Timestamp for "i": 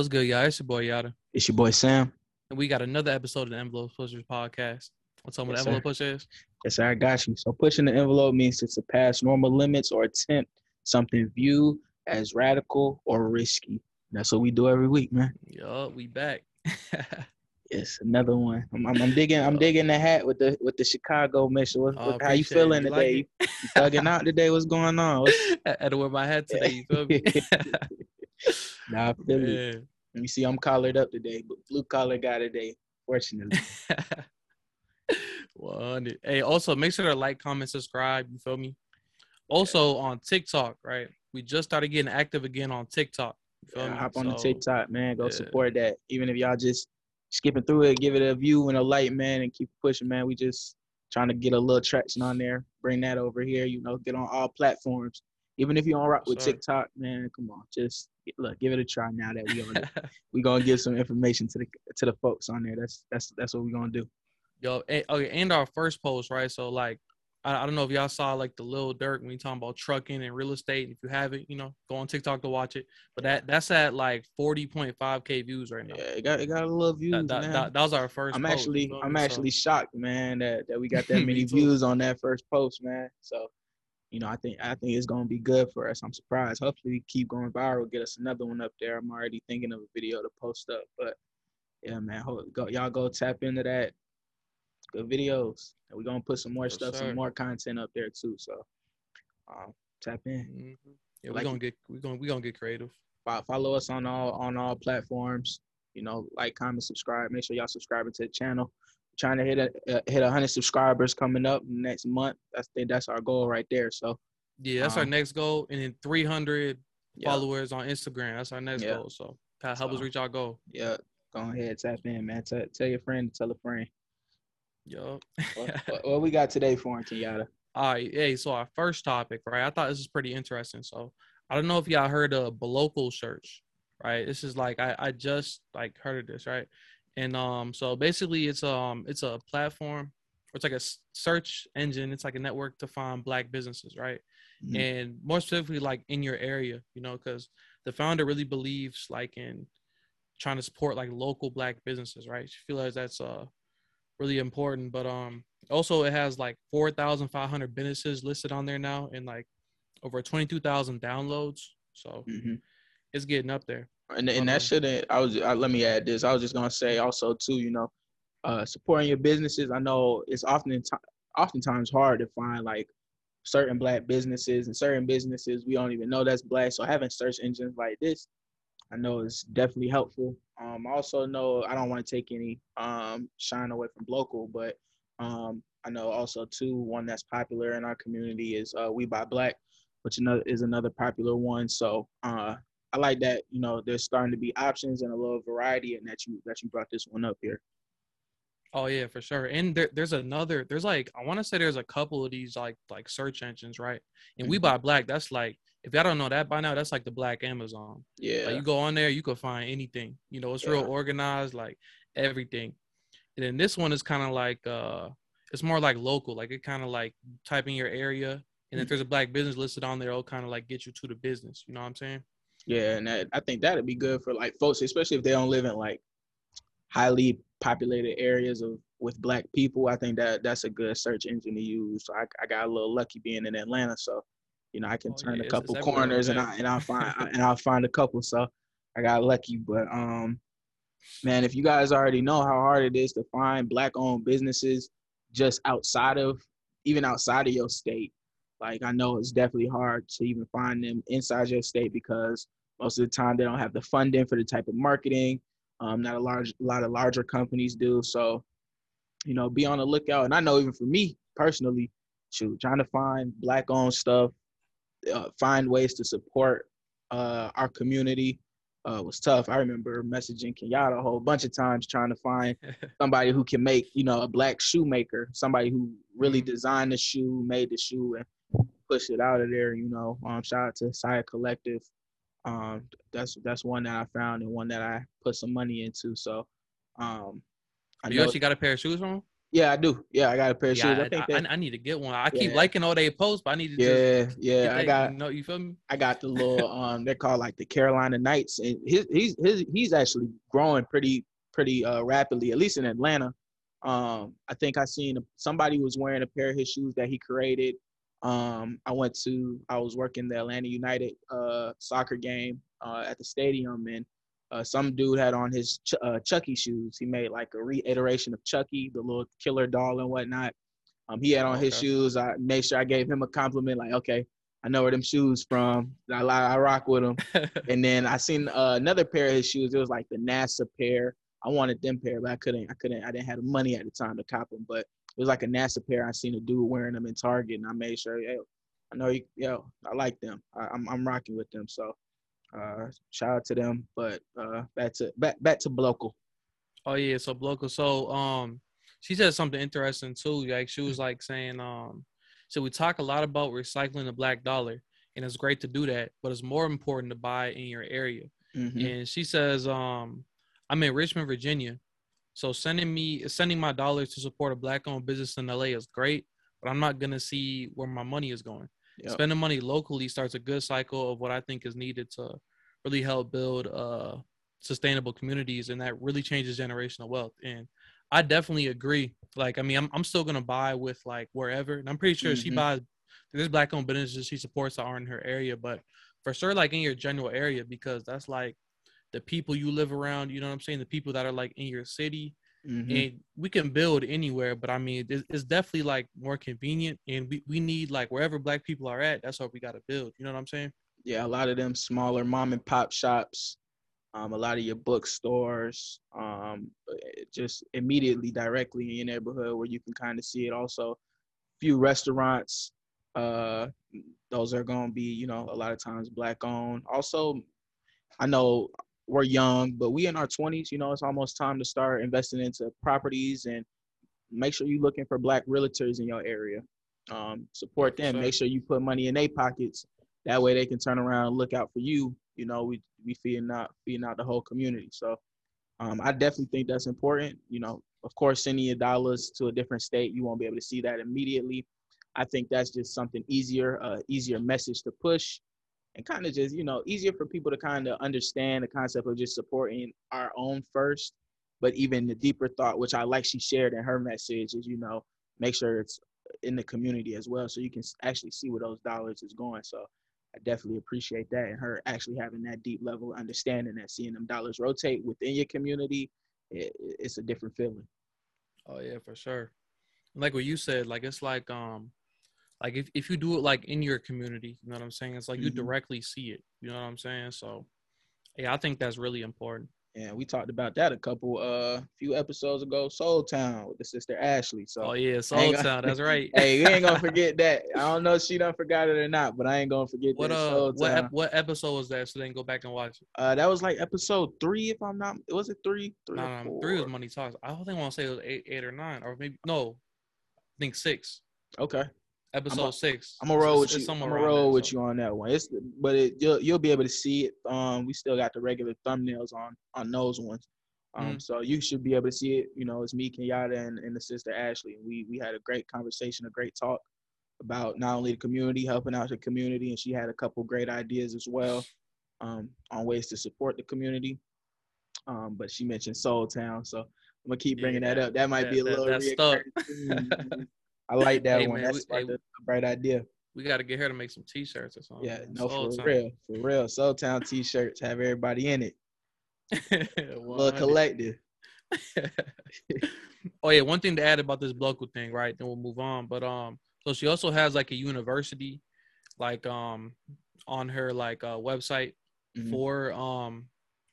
6.88-6.94, 25.66-25.76, 29.10-29.14, 67.44-67.62, 67.62-67.66, 84.28-84.36, 84.62-84.74, 112.56-112.62, 129.66-129.70, 131.50-131.54, 134.80-134.96, 134.98-135.12, 165.10-165.20, 165.40-165.54, 166.24-166.32, 169.70-169.78, 178.92-178.96, 180.86-180.90, 181.64-181.74, 185.86-185.90, 192.92-192.98, 201.20-201.24, 223.32-223.40, 229.88-229.96, 232.14-232.24, 232.42-232.46, 234.88-234.96, 236.38-236.56, 238.96-239.02, 248.82-248.92, 260.34-260.40, 269.48-269.56, 283.94-284.18, 284.82-285.04, 288.02-288.08, 289.72-289.76, 290.30-290.36, 290.98-291.04, 291.04-291.08, 291.28-291.40, 291.50-291.56, 292.14-292.30, 293.52-293.54, 294.76-294.84, 295.88-295.96, 304.48-304.54, 304.78-304.84, 308.86-308.92, 309.68-309.78, 322.16-322.32, 322.78-322.84, 324.64-324.68, 326.12-326.22, 326.22-326.58, 328.06-328.16, 331.44-331.48, 332.30-332.36, 332.70-332.74, 333.02-333.10, 336.06-336.12, 337.66-337.72, 338.92-338.96, 339.84-339.94, 340.54-340.68, 371.30-371.40, 378.12-378.22, 379.58-379.62, 394.70-394.78, 418.18-418.26, 436.02-436.12, 442.14-442.24, 452.94-453.02, 460.34-460.38, 478.52-478.56, 487.74-487.80, 489.48-489.58, 497.42-497.48, 497.76-497.80, 500.38-500.56, 530.90-530.96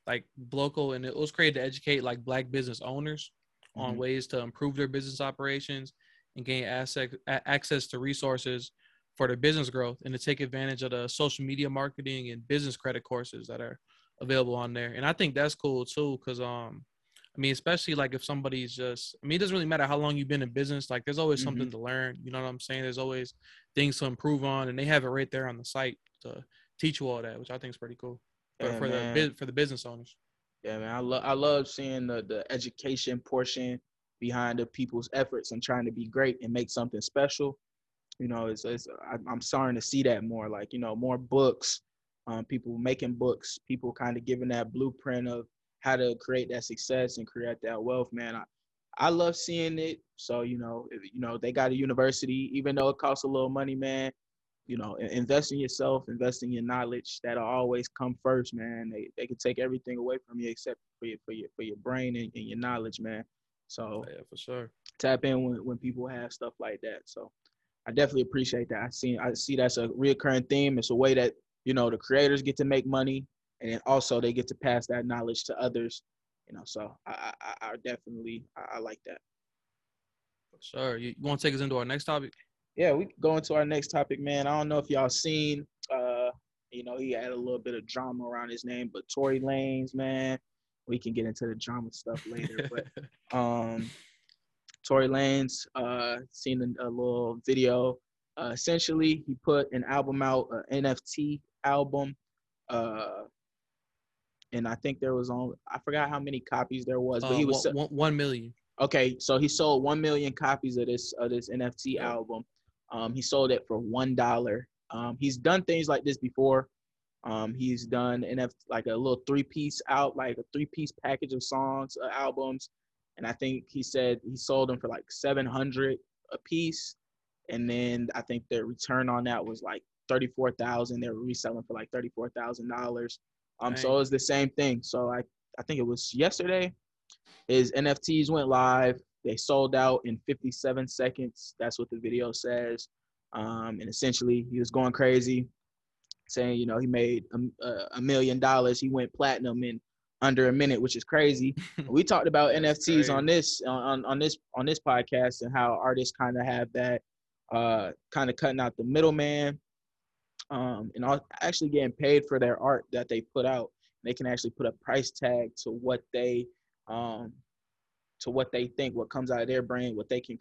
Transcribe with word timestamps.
like 0.08 0.26
local, 0.52 0.94
and 0.94 1.06
it 1.06 1.16
was 1.16 1.32
created 1.32 1.60
to 1.60 1.66
educate 1.66 2.04
like 2.04 2.24
black 2.26 2.50
business 2.50 2.82
owners 2.82 3.32
on 3.76 3.94
Mhm. 3.96 3.98
ways 3.98 4.26
to 4.28 4.40
improve 4.40 4.76
their 4.76 4.88
business 4.88 5.22
operations 5.22 5.94
and 6.38 6.46
gain 6.46 6.64
access 6.64 7.10
access 7.28 7.88
to 7.88 8.00
resources 8.00 8.72
for 9.18 9.28
their 9.28 9.36
business 9.36 9.70
growth, 9.70 9.98
and 10.06 10.14
to 10.14 10.20
take 10.20 10.40
advantage 10.40 10.84
of 10.84 10.92
the 10.92 11.08
social 11.08 11.44
media 11.44 11.70
marketing 11.70 12.30
and 12.30 12.48
business 12.48 12.78
credit 12.78 13.04
courses 13.04 13.48
that 13.48 13.60
are 13.60 13.80
available 14.22 14.56
on 14.56 14.74
there. 14.74 14.94
And 14.96 15.06
I 15.06 15.12
think 15.12 15.34
that's 15.34 15.56
cool 15.56 15.84
too, 15.86 16.20
because 16.20 16.40
um, 16.40 16.86
I 17.36 17.40
mean, 17.40 17.52
especially 17.52 17.96
like 17.96 18.14
if 18.14 18.24
somebody's 18.24 18.76
just, 18.76 19.16
I 19.24 19.28
mean, 19.28 19.36
it 19.38 19.40
doesn't 19.40 19.56
really 19.56 19.66
matter 19.66 19.86
how 19.88 19.98
long 19.98 20.16
you've 20.18 20.28
been 20.28 20.42
in 20.44 20.50
business. 20.50 20.90
Like, 20.90 21.04
there's 21.06 21.20
always 21.20 21.44
something 21.44 21.70
to 21.70 21.78
learn. 21.78 22.18
You 22.24 22.32
know 22.32 22.42
what 22.42 22.48
I'm 22.48 22.60
saying? 22.60 22.84
There's 22.84 22.98
always 22.98 23.34
things 23.76 23.98
to 24.00 24.06
improve 24.06 24.44
on, 24.44 24.70
and 24.70 24.78
they 24.78 24.86
have 24.86 25.04
it 25.04 25.10
right 25.10 25.30
there 25.30 25.48
on 25.48 25.58
the 25.58 25.66
site 25.66 25.98
to 26.22 26.44
teach 26.80 27.00
you 27.00 27.10
all 27.10 27.22
that, 27.22 27.40
which 27.40 27.52
I 27.52 27.58
think 27.58 27.72
is 27.72 27.78
pretty 27.78 27.96
cool 28.00 28.20
for, 28.60 28.68
Yeah, 28.68 28.78
for 28.78 28.88
the 28.88 28.94
man. 28.94 29.14
bus- 29.16 29.38
for 29.38 29.46
the 29.46 29.52
business 29.52 29.86
owners. 29.86 30.16
Yeah, 30.64 30.78
man. 30.80 30.96
I 30.96 31.00
love 31.00 31.24
I 31.24 31.34
love 31.34 31.68
seeing 31.68 32.06
the 32.08 32.22
the 32.24 32.52
education 32.52 33.20
portion 33.20 33.80
behind 34.20 34.60
the 34.60 34.66
people's 34.66 35.10
efforts 35.14 35.52
and 35.52 35.62
trying 35.62 35.86
to 35.86 35.92
be 35.92 36.08
great 36.08 36.38
and 36.42 36.52
make 36.52 36.70
something 36.70 37.02
special. 37.02 37.58
You 38.20 38.28
know, 38.28 38.48
it's, 38.48 38.66
it's 38.66 38.88
I'm 39.30 39.42
starting 39.42 39.76
to 39.76 39.82
see 39.82 40.02
that 40.04 40.24
more, 40.24 40.50
like 40.50 40.74
you 40.74 40.80
know, 40.80 40.96
more 40.96 41.18
books, 41.18 41.82
um, 42.26 42.46
people 42.46 42.78
making 42.78 43.14
books, 43.14 43.60
people 43.68 43.94
kind 43.94 44.18
of 44.18 44.26
giving 44.26 44.48
that 44.50 44.74
blueprint 44.74 45.28
of 45.28 45.46
how 45.82 45.96
to 45.96 46.16
create 46.20 46.50
that 46.52 46.64
success 46.64 47.18
and 47.18 47.28
create 47.28 47.58
that 47.62 47.82
wealth. 47.82 48.10
Man, 48.12 48.36
I, 48.36 48.44
I 48.98 49.10
love 49.10 49.36
seeing 49.36 49.78
it. 49.78 50.00
So 50.16 50.42
you 50.42 50.58
know, 50.58 50.88
if, 50.90 51.04
you 51.04 51.20
know, 51.20 51.38
they 51.38 51.52
got 51.52 51.72
a 51.72 51.76
university, 51.76 52.50
even 52.54 52.76
though 52.76 52.90
it 52.90 52.98
costs 52.98 53.24
a 53.24 53.28
little 53.28 53.50
money, 53.50 53.76
man. 53.76 54.12
You 54.66 54.78
know, 54.78 54.96
invest 54.96 55.54
in 55.54 55.60
yourself, 55.60 56.10
invest 56.10 56.44
in 56.44 56.52
your 56.52 56.64
knowledge. 56.64 57.22
That'll 57.24 57.46
always 57.46 57.88
come 57.88 58.18
first, 58.22 58.54
man. 58.54 58.90
They 58.92 59.10
they 59.16 59.26
can 59.26 59.38
take 59.38 59.60
everything 59.60 59.98
away 59.98 60.18
from 60.28 60.40
you 60.42 60.50
except 60.50 60.78
for 61.00 61.06
your 61.06 61.18
for 61.24 61.32
your 61.32 61.48
for 61.56 61.62
your 61.62 61.78
brain 61.78 62.18
and, 62.18 62.32
and 62.36 62.46
your 62.46 62.58
knowledge, 62.58 63.00
man. 63.00 63.24
So 63.68 64.06
yeah, 64.08 64.22
for 64.30 64.38
sure. 64.38 64.72
Tap 65.00 65.26
in 65.26 65.44
when, 65.44 65.66
when 65.66 65.78
people 65.78 66.08
have 66.08 66.34
stuff 66.34 66.54
like 66.60 66.80
that. 66.82 67.02
So 67.06 67.32
I 67.88 67.92
definitely 67.92 68.22
appreciate 68.22 68.70
that. 68.70 68.84
I 68.84 68.90
see 68.90 69.18
I 69.18 69.34
see 69.34 69.56
that's 69.56 69.78
a 69.78 69.88
reoccurring 69.90 70.50
theme. 70.50 70.78
It's 70.78 70.90
a 70.90 70.96
way 70.96 71.14
that 71.14 71.34
you 71.66 71.74
know 71.74 71.90
the 71.90 71.98
creators 71.98 72.42
get 72.42 72.58
to 72.58 72.66
make 72.66 72.86
money, 72.86 73.26
and 73.62 73.72
then 73.72 73.82
also 73.86 74.20
they 74.20 74.34
get 74.34 74.48
to 74.48 74.56
pass 74.56 74.88
that 74.88 75.06
knowledge 75.06 75.44
to 75.46 75.58
others. 75.58 76.04
You 76.48 76.56
know, 76.56 76.64
so 76.66 76.96
I 77.06 77.34
I, 77.42 77.54
I 77.62 77.76
definitely 77.86 78.46
I, 78.58 78.76
I, 78.76 78.80
like 78.80 79.00
that. 79.06 79.20
Sure. 80.60 80.98
You, 80.98 81.10
you 81.10 81.28
want 81.28 81.40
to 81.40 81.48
take 81.48 81.56
us 81.56 81.62
into 81.62 81.78
our 81.78 81.86
next 81.86 82.06
topic? 82.06 82.34
Yeah, 82.76 82.94
we 82.94 83.08
go 83.20 83.38
into 83.38 83.54
our 83.54 83.66
next 83.66 83.88
topic, 83.88 84.20
man. 84.20 84.48
I 84.48 84.58
don't 84.58 84.68
know 84.68 84.78
if 84.78 84.90
y'all 84.90 85.10
seen. 85.10 85.66
Uh, 85.94 86.30
you 86.72 86.84
know, 86.84 86.98
he 86.98 87.12
had 87.12 87.32
a 87.32 87.36
little 87.36 87.60
bit 87.60 87.76
of 87.76 87.88
drama 87.88 88.28
around 88.28 88.50
his 88.50 88.66
name, 88.66 88.90
but 88.94 89.04
Tory 89.14 89.40
Lanez, 89.40 89.96
man, 89.96 90.38
we 90.88 90.98
can 90.98 91.14
get 91.14 91.26
into 91.26 91.48
the 91.48 91.56
drama 91.56 91.92
stuff 91.92 92.26
later. 92.28 92.70
but 92.72 93.38
um, 93.38 93.90
Tory 94.88 95.08
Lanez, 95.08 95.68
uh, 95.76 96.18
seen 96.32 96.62
a, 96.62 96.88
a 96.88 96.90
little 96.90 97.40
video. 97.46 97.98
Uh, 98.38 98.52
essentially, 98.54 99.24
he 99.26 99.36
put 99.44 99.68
an 99.72 99.84
album 99.86 100.22
out, 100.22 100.48
an 100.70 100.84
NFT 100.84 101.42
album, 101.64 102.16
uh, 102.70 103.24
and 104.54 104.68
I 104.68 104.76
think 104.76 105.00
there 105.00 105.16
was 105.16 105.30
only 105.30 105.56
I 105.68 105.80
forgot 105.80 106.10
how 106.10 106.20
many 106.20 106.40
copies 106.40 106.86
there 106.86 107.02
was, 107.02 107.24
but 107.24 107.36
he 107.36 107.44
uh, 107.44 107.48
was 107.48 107.68
one, 107.72 107.88
one 107.88 108.16
million. 108.16 108.54
Okay, 108.80 109.18
so 109.20 109.38
he 109.38 109.48
sold 109.48 109.84
one 109.84 110.00
million 110.00 110.34
copies 110.34 110.78
of 110.78 110.86
this 110.86 111.14
of 111.20 111.32
this 111.32 111.50
NFT 111.50 112.00
album. 112.00 112.46
Um, 112.92 113.14
he 113.14 113.22
sold 113.22 113.52
it 113.52 113.66
for 113.68 113.80
one 113.80 114.16
dollar. 114.16 114.68
Um, 114.92 115.18
he's 115.20 115.38
done 115.38 115.64
things 115.64 115.88
like 115.90 116.04
this 116.06 116.18
before. 116.18 116.70
Um, 117.24 117.54
he's 117.54 117.86
done 117.86 118.22
NFT 118.22 118.54
like 118.70 118.86
a 118.86 118.96
little 118.96 119.22
three 119.28 119.44
piece 119.44 119.82
out, 119.90 120.16
like 120.16 120.38
a 120.38 120.44
three 120.54 120.68
piece 120.72 120.92
package 121.04 121.34
of 121.34 121.44
songs, 121.44 121.98
uh, 122.02 122.10
albums 122.14 122.70
and 123.18 123.26
I 123.26 123.34
think 123.34 123.66
he 123.68 123.84
said 123.84 124.20
he 124.24 124.36
sold 124.36 124.70
them 124.70 124.80
for 124.80 124.88
like 124.88 125.06
700 125.10 125.98
a 126.32 126.38
piece, 126.40 126.96
and 127.50 127.70
then 127.70 128.08
I 128.16 128.22
think 128.22 128.44
their 128.50 128.66
return 128.66 129.10
on 129.10 129.24
that 129.26 129.44
was 129.44 129.62
like 129.62 129.82
34,000. 130.10 131.00
They 131.02 131.10
were 131.10 131.24
reselling 131.24 131.64
for 131.68 131.74
like 131.74 131.90
34,000 131.92 132.70
dollars. 132.70 133.20
Um, 133.60 133.76
so 133.76 133.96
it 133.96 134.00
was 134.00 134.12
the 134.12 134.20
same 134.20 134.50
thing. 134.52 134.82
So 134.84 135.10
I 135.10 135.22
I 135.60 135.64
think 135.64 135.80
it 135.80 135.88
was 135.88 136.14
yesterday. 136.14 136.72
His 137.48 137.72
NFTs 137.72 138.30
went 138.30 138.48
live. 138.48 139.02
They 139.26 139.36
sold 139.36 139.76
out 139.76 140.02
in 140.06 140.20
57 140.28 140.88
seconds. 140.88 141.56
That's 141.60 141.80
what 141.80 141.90
the 141.90 142.00
video 142.00 142.32
says. 142.32 142.88
Um, 143.34 143.80
and 143.82 143.90
essentially, 143.90 144.46
he 144.52 144.60
was 144.60 144.70
going 144.70 144.92
crazy, 144.92 145.48
saying, 146.28 146.60
you 146.60 146.66
know, 146.66 146.78
he 146.78 146.88
made 146.88 147.26
a, 147.62 147.72
a 147.94 148.02
million 148.02 148.40
dollars. 148.40 148.80
He 148.80 148.90
went 148.90 149.14
platinum 149.14 149.64
in 149.64 149.80
under 150.22 150.50
a 150.50 150.52
minute, 150.52 150.82
which 150.82 150.96
is 150.96 151.04
crazy. 151.04 151.56
we 151.88 152.04
talked 152.04 152.28
about 152.28 152.56
NFTs 152.56 153.14
on 153.14 153.26
this 153.26 153.62
on 153.68 154.06
on 154.06 154.20
this 154.20 154.38
on 154.56 154.66
this 154.66 154.80
podcast 154.80 155.42
and 155.42 155.54
how 155.54 155.80
artists 155.82 156.16
kind 156.16 156.38
of 156.38 156.46
have 156.46 156.72
that 156.74 157.02
uh 157.54 157.92
kind 158.12 158.30
of 158.30 158.36
cutting 158.36 158.60
out 158.60 158.76
the 158.76 158.84
middleman 158.84 159.58
um 160.50 160.92
and 160.96 161.22
actually 161.42 161.70
getting 161.70 161.92
paid 161.94 162.26
for 162.28 162.40
their 162.40 162.60
art 162.62 162.86
that 162.92 163.08
they 163.10 163.22
put 163.22 163.46
out. 163.46 163.72
They 164.04 164.14
can 164.14 164.26
actually 164.26 164.52
put 164.52 164.66
a 164.66 164.72
price 164.72 165.12
tag 165.12 165.52
to 165.64 165.72
what 165.72 166.02
they 166.14 166.48
um 166.88 167.34
to 168.20 168.32
what 168.32 168.52
they 168.52 168.68
think, 168.68 168.96
what 168.96 169.10
comes 169.10 169.30
out 169.30 169.42
of 169.42 169.48
their 169.48 169.62
brain, 169.62 169.96
what 169.96 170.10
they 170.10 170.22
can 170.22 170.38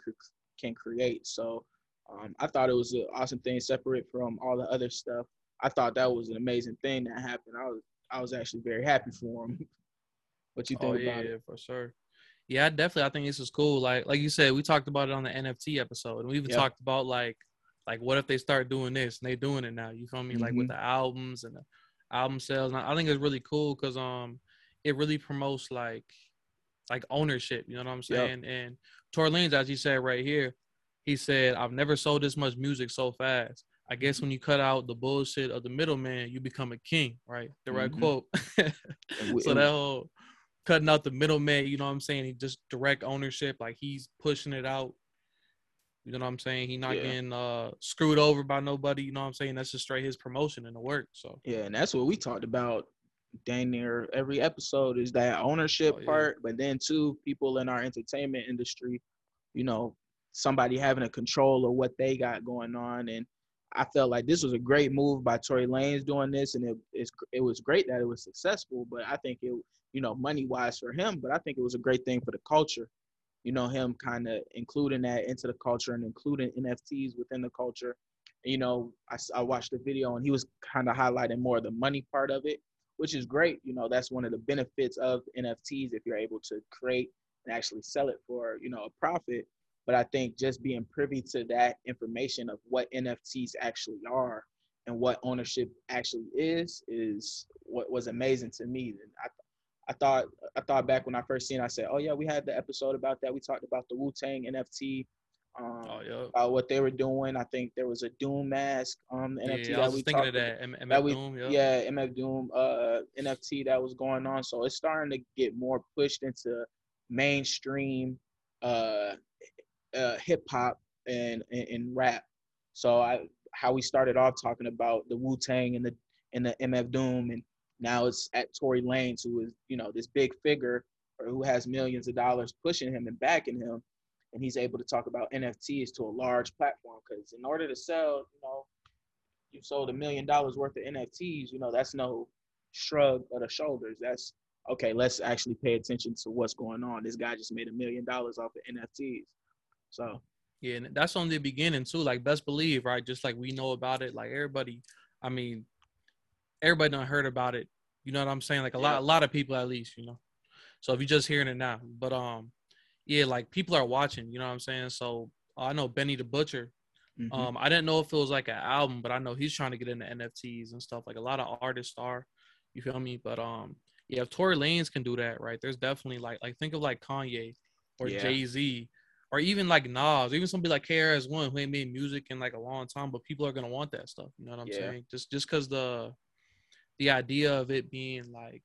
can 0.58 0.74
create. 0.74 1.26
So 1.26 1.64
um, 2.10 2.34
I 2.38 2.46
thought 2.46 2.70
it 2.70 2.74
was 2.74 2.92
an 2.92 3.06
awesome 3.14 3.40
thing, 3.40 3.60
separate 3.60 4.06
from 4.10 4.38
all 4.42 4.56
the 4.56 4.64
other 4.64 4.90
stuff. 4.90 5.26
I 5.60 5.68
thought 5.68 5.94
that 5.94 6.12
was 6.12 6.28
an 6.28 6.36
amazing 6.36 6.76
thing 6.82 7.04
that 7.04 7.20
happened. 7.20 7.54
I 7.58 7.66
was 7.66 7.82
I 8.10 8.20
was 8.20 8.32
actually 8.32 8.60
very 8.60 8.84
happy 8.84 9.10
for 9.10 9.46
him. 9.46 9.58
what 10.54 10.70
you 10.70 10.76
think 10.76 10.94
oh, 10.94 10.96
yeah, 10.96 11.10
about 11.10 11.24
it? 11.24 11.30
Yeah, 11.30 11.36
for 11.44 11.56
sure. 11.56 11.94
Yeah, 12.48 12.68
definitely. 12.70 13.02
I 13.02 13.10
think 13.10 13.26
this 13.26 13.40
is 13.40 13.50
cool. 13.50 13.80
Like, 13.80 14.06
like 14.06 14.20
you 14.20 14.28
said, 14.28 14.52
we 14.52 14.62
talked 14.62 14.88
about 14.88 15.08
it 15.08 15.12
on 15.12 15.24
the 15.24 15.30
NFT 15.30 15.80
episode, 15.80 16.20
and 16.20 16.28
we 16.28 16.36
even 16.36 16.50
yep. 16.50 16.58
talked 16.58 16.80
about 16.80 17.06
like, 17.06 17.36
like 17.86 18.00
what 18.00 18.18
if 18.18 18.26
they 18.26 18.38
start 18.38 18.68
doing 18.68 18.94
this 18.94 19.20
and 19.20 19.28
they 19.28 19.36
doing 19.36 19.64
it 19.64 19.74
now? 19.74 19.90
You 19.90 20.06
feel 20.06 20.22
me? 20.22 20.34
Mm-hmm. 20.34 20.42
Like 20.42 20.52
with 20.52 20.68
mm-hmm. 20.68 20.76
the 20.76 20.82
albums 20.82 21.44
and 21.44 21.56
the 21.56 21.62
album 22.12 22.38
sales. 22.38 22.72
And 22.72 22.80
I 22.80 22.94
think 22.94 23.08
it's 23.08 23.20
really 23.20 23.40
cool 23.40 23.74
because 23.74 23.96
um, 23.96 24.38
it 24.84 24.96
really 24.96 25.18
promotes 25.18 25.70
like, 25.70 26.04
like 26.88 27.04
ownership. 27.10 27.64
You 27.66 27.76
know 27.76 27.84
what 27.84 27.90
I'm 27.90 28.02
saying? 28.02 28.44
Yep. 28.44 28.50
And 28.50 28.76
Tory 29.12 29.30
Lanez, 29.30 29.52
as 29.52 29.68
you 29.68 29.76
said 29.76 29.96
right 29.96 30.24
here, 30.24 30.54
he 31.04 31.16
said, 31.16 31.54
"I've 31.54 31.72
never 31.72 31.96
sold 31.96 32.22
this 32.22 32.36
much 32.36 32.56
music 32.56 32.90
so 32.90 33.12
fast." 33.12 33.64
I 33.90 33.94
guess 33.94 34.20
when 34.20 34.30
you 34.30 34.40
cut 34.40 34.60
out 34.60 34.86
the 34.86 34.94
bullshit 34.94 35.50
of 35.50 35.62
the 35.62 35.68
middleman, 35.68 36.30
you 36.30 36.40
become 36.40 36.72
a 36.72 36.78
king, 36.78 37.18
right? 37.28 37.50
The 37.64 37.72
right 37.72 37.90
mm-hmm. 37.90 38.00
quote. 38.00 38.24
so 39.42 39.54
that 39.54 39.70
whole 39.70 40.10
cutting 40.64 40.88
out 40.88 41.04
the 41.04 41.10
middleman, 41.12 41.66
you 41.66 41.76
know 41.76 41.84
what 41.84 41.92
I'm 41.92 42.00
saying? 42.00 42.24
He 42.24 42.32
just 42.32 42.58
direct 42.68 43.04
ownership, 43.04 43.56
like 43.60 43.76
he's 43.78 44.08
pushing 44.20 44.52
it 44.52 44.66
out. 44.66 44.92
You 46.04 46.12
know 46.12 46.18
what 46.18 46.26
I'm 46.26 46.38
saying? 46.38 46.68
He 46.68 46.76
not 46.76 46.96
yeah. 46.96 47.02
getting 47.02 47.32
uh, 47.32 47.70
screwed 47.80 48.18
over 48.18 48.42
by 48.42 48.60
nobody. 48.60 49.02
You 49.02 49.12
know 49.12 49.20
what 49.20 49.26
I'm 49.26 49.34
saying? 49.34 49.54
That's 49.54 49.72
just 49.72 49.84
straight 49.84 50.04
his 50.04 50.16
promotion 50.16 50.66
and 50.66 50.74
the 50.74 50.80
work. 50.80 51.08
So 51.12 51.40
yeah, 51.44 51.64
and 51.64 51.74
that's 51.74 51.94
what 51.94 52.06
we 52.06 52.16
talked 52.16 52.44
about 52.44 52.84
dang 53.44 53.70
near 53.70 54.08
every 54.12 54.40
episode 54.40 54.98
is 54.98 55.12
that 55.12 55.40
ownership 55.40 55.94
oh, 55.96 56.00
yeah. 56.00 56.06
part, 56.06 56.36
but 56.42 56.56
then 56.56 56.78
too 56.84 57.18
people 57.24 57.58
in 57.58 57.68
our 57.68 57.82
entertainment 57.82 58.44
industry, 58.48 59.02
you 59.54 59.64
know, 59.64 59.94
somebody 60.32 60.78
having 60.78 61.04
a 61.04 61.08
control 61.08 61.66
of 61.66 61.72
what 61.72 61.92
they 61.98 62.16
got 62.16 62.44
going 62.44 62.74
on 62.74 63.08
and 63.08 63.26
I 63.74 63.84
felt 63.84 64.10
like 64.10 64.26
this 64.26 64.42
was 64.42 64.52
a 64.52 64.58
great 64.58 64.92
move 64.92 65.24
by 65.24 65.38
Tory 65.38 65.66
Lanez 65.66 66.04
doing 66.04 66.30
this, 66.30 66.54
and 66.54 66.64
it 66.64 67.10
it 67.32 67.40
was 67.40 67.60
great 67.60 67.86
that 67.88 68.00
it 68.00 68.08
was 68.08 68.22
successful. 68.22 68.86
But 68.90 69.02
I 69.06 69.16
think 69.16 69.38
it, 69.42 69.52
you 69.92 70.00
know, 70.00 70.14
money 70.14 70.46
wise 70.46 70.78
for 70.78 70.92
him, 70.92 71.18
but 71.20 71.30
I 71.32 71.38
think 71.38 71.58
it 71.58 71.62
was 71.62 71.74
a 71.74 71.78
great 71.78 72.04
thing 72.04 72.20
for 72.20 72.30
the 72.30 72.40
culture. 72.46 72.88
You 73.44 73.52
know, 73.52 73.68
him 73.68 73.94
kind 74.02 74.28
of 74.28 74.40
including 74.54 75.02
that 75.02 75.24
into 75.24 75.46
the 75.46 75.54
culture 75.54 75.94
and 75.94 76.04
including 76.04 76.50
NFTs 76.58 77.18
within 77.18 77.42
the 77.42 77.50
culture. 77.50 77.96
You 78.44 78.58
know, 78.58 78.92
I, 79.10 79.16
I 79.34 79.42
watched 79.42 79.72
the 79.72 79.78
video 79.78 80.16
and 80.16 80.24
he 80.24 80.30
was 80.30 80.46
kind 80.72 80.88
of 80.88 80.96
highlighting 80.96 81.38
more 81.38 81.58
of 81.58 81.64
the 81.64 81.70
money 81.72 82.04
part 82.12 82.30
of 82.30 82.42
it, 82.44 82.60
which 82.96 83.14
is 83.14 83.26
great. 83.26 83.60
You 83.64 83.74
know, 83.74 83.88
that's 83.88 84.10
one 84.10 84.24
of 84.24 84.32
the 84.32 84.38
benefits 84.38 84.96
of 84.96 85.22
NFTs 85.38 85.90
if 85.92 86.06
you're 86.06 86.16
able 86.16 86.40
to 86.44 86.60
create 86.70 87.10
and 87.46 87.54
actually 87.54 87.82
sell 87.82 88.08
it 88.08 88.20
for 88.26 88.58
you 88.60 88.70
know 88.70 88.84
a 88.84 88.90
profit 89.00 89.46
but 89.86 89.94
I 89.94 90.02
think 90.04 90.36
just 90.36 90.62
being 90.62 90.84
privy 90.90 91.22
to 91.30 91.44
that 91.44 91.76
information 91.86 92.50
of 92.50 92.58
what 92.68 92.90
NFTs 92.92 93.52
actually 93.60 94.00
are 94.10 94.44
and 94.86 94.98
what 94.98 95.18
ownership 95.22 95.70
actually 95.88 96.26
is 96.36 96.82
is 96.88 97.46
what 97.62 97.90
was 97.90 98.06
amazing 98.06 98.50
to 98.56 98.66
me. 98.66 98.94
And 99.02 99.10
I, 99.24 99.28
I 99.88 99.92
thought 99.94 100.26
I 100.56 100.60
thought 100.60 100.86
back 100.86 101.06
when 101.06 101.14
I 101.14 101.22
first 101.22 101.46
seen, 101.46 101.60
it, 101.60 101.64
I 101.64 101.68
said, 101.68 101.86
"Oh 101.90 101.98
yeah, 101.98 102.12
we 102.12 102.26
had 102.26 102.46
the 102.46 102.56
episode 102.56 102.94
about 102.94 103.18
that. 103.22 103.32
We 103.32 103.40
talked 103.40 103.64
about 103.64 103.86
the 103.88 103.96
Wu 103.96 104.12
Tang 104.16 104.44
NFT, 104.52 105.06
um, 105.60 105.86
oh, 105.88 106.00
yeah. 106.06 106.26
about 106.28 106.52
what 106.52 106.68
they 106.68 106.80
were 106.80 106.90
doing. 106.90 107.36
I 107.36 107.44
think 107.44 107.72
there 107.76 107.86
was 107.86 108.02
a 108.02 108.10
Doom 108.20 108.48
mask 108.48 108.98
um, 109.12 109.38
NFT 109.44 109.70
yeah, 109.70 109.76
that 109.76 109.92
we 109.92 110.02
talked 110.02 110.28
of 110.28 110.34
that. 110.34 110.62
M- 110.62 110.76
MF 110.82 110.88
that 110.88 111.04
we, 111.04 111.12
Doom, 111.12 111.38
yeah. 111.38 111.48
yeah, 111.48 111.90
MF 111.90 112.16
Doom 112.16 112.50
uh, 112.54 112.98
NFT 113.18 113.64
that 113.66 113.80
was 113.80 113.94
going 113.94 114.26
on. 114.26 114.42
So 114.42 114.64
it's 114.64 114.76
starting 114.76 115.10
to 115.18 115.24
get 115.36 115.56
more 115.56 115.82
pushed 115.96 116.22
into 116.22 116.64
mainstream 117.08 118.18
uh, 118.62 119.12
uh, 119.96 120.16
hip 120.24 120.44
hop 120.50 120.80
and, 121.06 121.42
and, 121.50 121.68
and 121.68 121.96
rap. 121.96 122.24
So 122.74 123.00
I 123.00 123.26
how 123.54 123.72
we 123.72 123.80
started 123.80 124.16
off 124.16 124.34
talking 124.40 124.66
about 124.66 125.08
the 125.08 125.16
Wu 125.16 125.36
Tang 125.36 125.76
and 125.76 125.84
the 125.84 125.94
and 126.34 126.44
the 126.44 126.54
MF 126.60 126.90
Doom, 126.90 127.30
and 127.30 127.42
now 127.80 128.06
it's 128.06 128.28
at 128.34 128.48
Tory 128.58 128.82
Lanez, 128.82 129.22
who 129.24 129.40
is 129.40 129.52
you 129.68 129.76
know 129.76 129.90
this 129.94 130.06
big 130.06 130.32
figure 130.42 130.84
or 131.18 131.26
who 131.26 131.42
has 131.42 131.66
millions 131.66 132.08
of 132.08 132.14
dollars 132.14 132.52
pushing 132.62 132.92
him 132.92 133.06
and 133.06 133.18
backing 133.18 133.58
him, 133.58 133.82
and 134.32 134.42
he's 134.42 134.56
able 134.56 134.78
to 134.78 134.84
talk 134.84 135.06
about 135.06 135.30
NFTs 135.32 135.94
to 135.94 136.04
a 136.04 136.10
large 136.10 136.54
platform. 136.56 137.00
Because 137.08 137.32
in 137.32 137.44
order 137.44 137.66
to 137.66 137.76
sell, 137.76 138.26
you 138.34 138.40
know, 138.42 138.66
you 139.52 139.60
sold 139.62 139.90
a 139.90 139.94
million 139.94 140.26
dollars 140.26 140.56
worth 140.56 140.76
of 140.76 140.82
NFTs, 140.82 141.50
you 141.50 141.58
know, 141.58 141.72
that's 141.72 141.94
no 141.94 142.28
shrug 142.72 143.22
of 143.32 143.40
the 143.40 143.48
shoulders. 143.48 143.96
That's 144.00 144.34
okay. 144.70 144.92
Let's 144.92 145.20
actually 145.20 145.54
pay 145.54 145.74
attention 145.74 146.14
to 146.22 146.30
what's 146.30 146.54
going 146.54 146.84
on. 146.84 147.02
This 147.04 147.16
guy 147.16 147.34
just 147.34 147.52
made 147.52 147.68
a 147.68 147.72
million 147.72 148.04
dollars 148.04 148.36
off 148.36 148.52
of 148.56 148.74
NFTs. 148.74 149.22
So 149.96 150.20
yeah, 150.60 150.76
and 150.76 150.88
that's 150.92 151.16
on 151.16 151.28
the 151.28 151.38
beginning 151.38 151.84
too. 151.84 151.98
Like 151.98 152.22
best 152.22 152.44
believe, 152.44 152.84
right? 152.84 153.04
Just 153.04 153.24
like 153.24 153.34
we 153.36 153.50
know 153.50 153.72
about 153.72 154.02
it. 154.02 154.14
Like 154.14 154.30
everybody, 154.30 154.82
I 155.22 155.30
mean, 155.30 155.64
everybody 156.62 156.90
done 156.90 157.06
heard 157.06 157.26
about 157.26 157.54
it. 157.54 157.68
You 158.04 158.12
know 158.12 158.24
what 158.24 158.30
I'm 158.30 158.42
saying? 158.42 158.62
Like 158.62 158.74
a 158.74 158.78
yeah. 158.78 158.92
lot, 158.92 159.00
a 159.00 159.04
lot 159.04 159.22
of 159.22 159.32
people 159.32 159.56
at 159.56 159.68
least, 159.68 159.96
you 159.96 160.06
know. 160.06 160.18
So 160.80 160.92
if 160.92 161.00
you're 161.00 161.08
just 161.08 161.26
hearing 161.26 161.48
it 161.48 161.56
now, 161.56 161.80
but 161.98 162.12
um, 162.12 162.52
yeah, 163.06 163.24
like 163.24 163.50
people 163.50 163.74
are 163.74 163.84
watching. 163.84 164.30
You 164.30 164.38
know 164.38 164.46
what 164.46 164.52
I'm 164.52 164.60
saying? 164.60 164.90
So 164.90 165.30
I 165.56 165.72
know 165.72 165.88
Benny 165.88 166.14
the 166.14 166.24
Butcher. 166.24 166.70
Mm-hmm. 167.18 167.32
Um, 167.32 167.56
I 167.58 167.70
didn't 167.70 167.86
know 167.86 168.00
if 168.00 168.12
it 168.12 168.16
was 168.16 168.30
like 168.30 168.48
an 168.48 168.56
album, 168.56 169.00
but 169.00 169.10
I 169.10 169.18
know 169.18 169.34
he's 169.34 169.54
trying 169.54 169.70
to 169.70 169.78
get 169.78 169.88
into 169.88 170.04
NFTs 170.04 170.72
and 170.72 170.82
stuff. 170.82 171.04
Like 171.06 171.16
a 171.16 171.20
lot 171.20 171.40
of 171.40 171.58
artists 171.62 171.94
are. 171.96 172.26
You 172.74 172.82
feel 172.82 173.00
me? 173.00 173.16
But 173.16 173.38
um, 173.38 173.76
yeah, 174.08 174.20
if 174.20 174.28
Tory 174.28 174.56
Lanez 174.56 174.92
can 174.92 175.02
do 175.02 175.16
that, 175.16 175.40
right? 175.40 175.58
There's 175.60 175.76
definitely 175.76 176.18
like 176.18 176.38
like 176.42 176.58
think 176.58 176.74
of 176.74 176.82
like 176.82 177.00
Kanye 177.00 177.54
or 177.98 178.08
yeah. 178.08 178.20
Jay 178.20 178.44
Z 178.44 178.88
or 179.32 179.40
even 179.40 179.68
like 179.68 179.88
Nas, 179.88 180.32
even 180.32 180.46
somebody 180.46 180.70
like 180.70 180.86
KRS 180.86 181.28
One 181.28 181.50
who 181.50 181.58
ain't 181.58 181.72
made 181.72 181.92
music 181.92 182.26
in 182.30 182.38
like 182.38 182.54
a 182.54 182.58
long 182.58 182.86
time, 182.86 183.10
but 183.10 183.24
people 183.24 183.46
are 183.46 183.52
gonna 183.52 183.68
want 183.68 183.90
that 183.92 184.08
stuff. 184.08 184.30
You 184.38 184.46
know 184.46 184.52
what 184.52 184.60
I'm 184.60 184.68
yeah. 184.68 184.90
saying? 184.90 185.04
Just 185.10 185.30
just 185.30 185.48
because 185.48 185.68
the 185.68 186.12
the 186.98 187.10
idea 187.10 187.58
of 187.58 187.70
it 187.70 187.90
being 187.90 188.32
like 188.32 188.62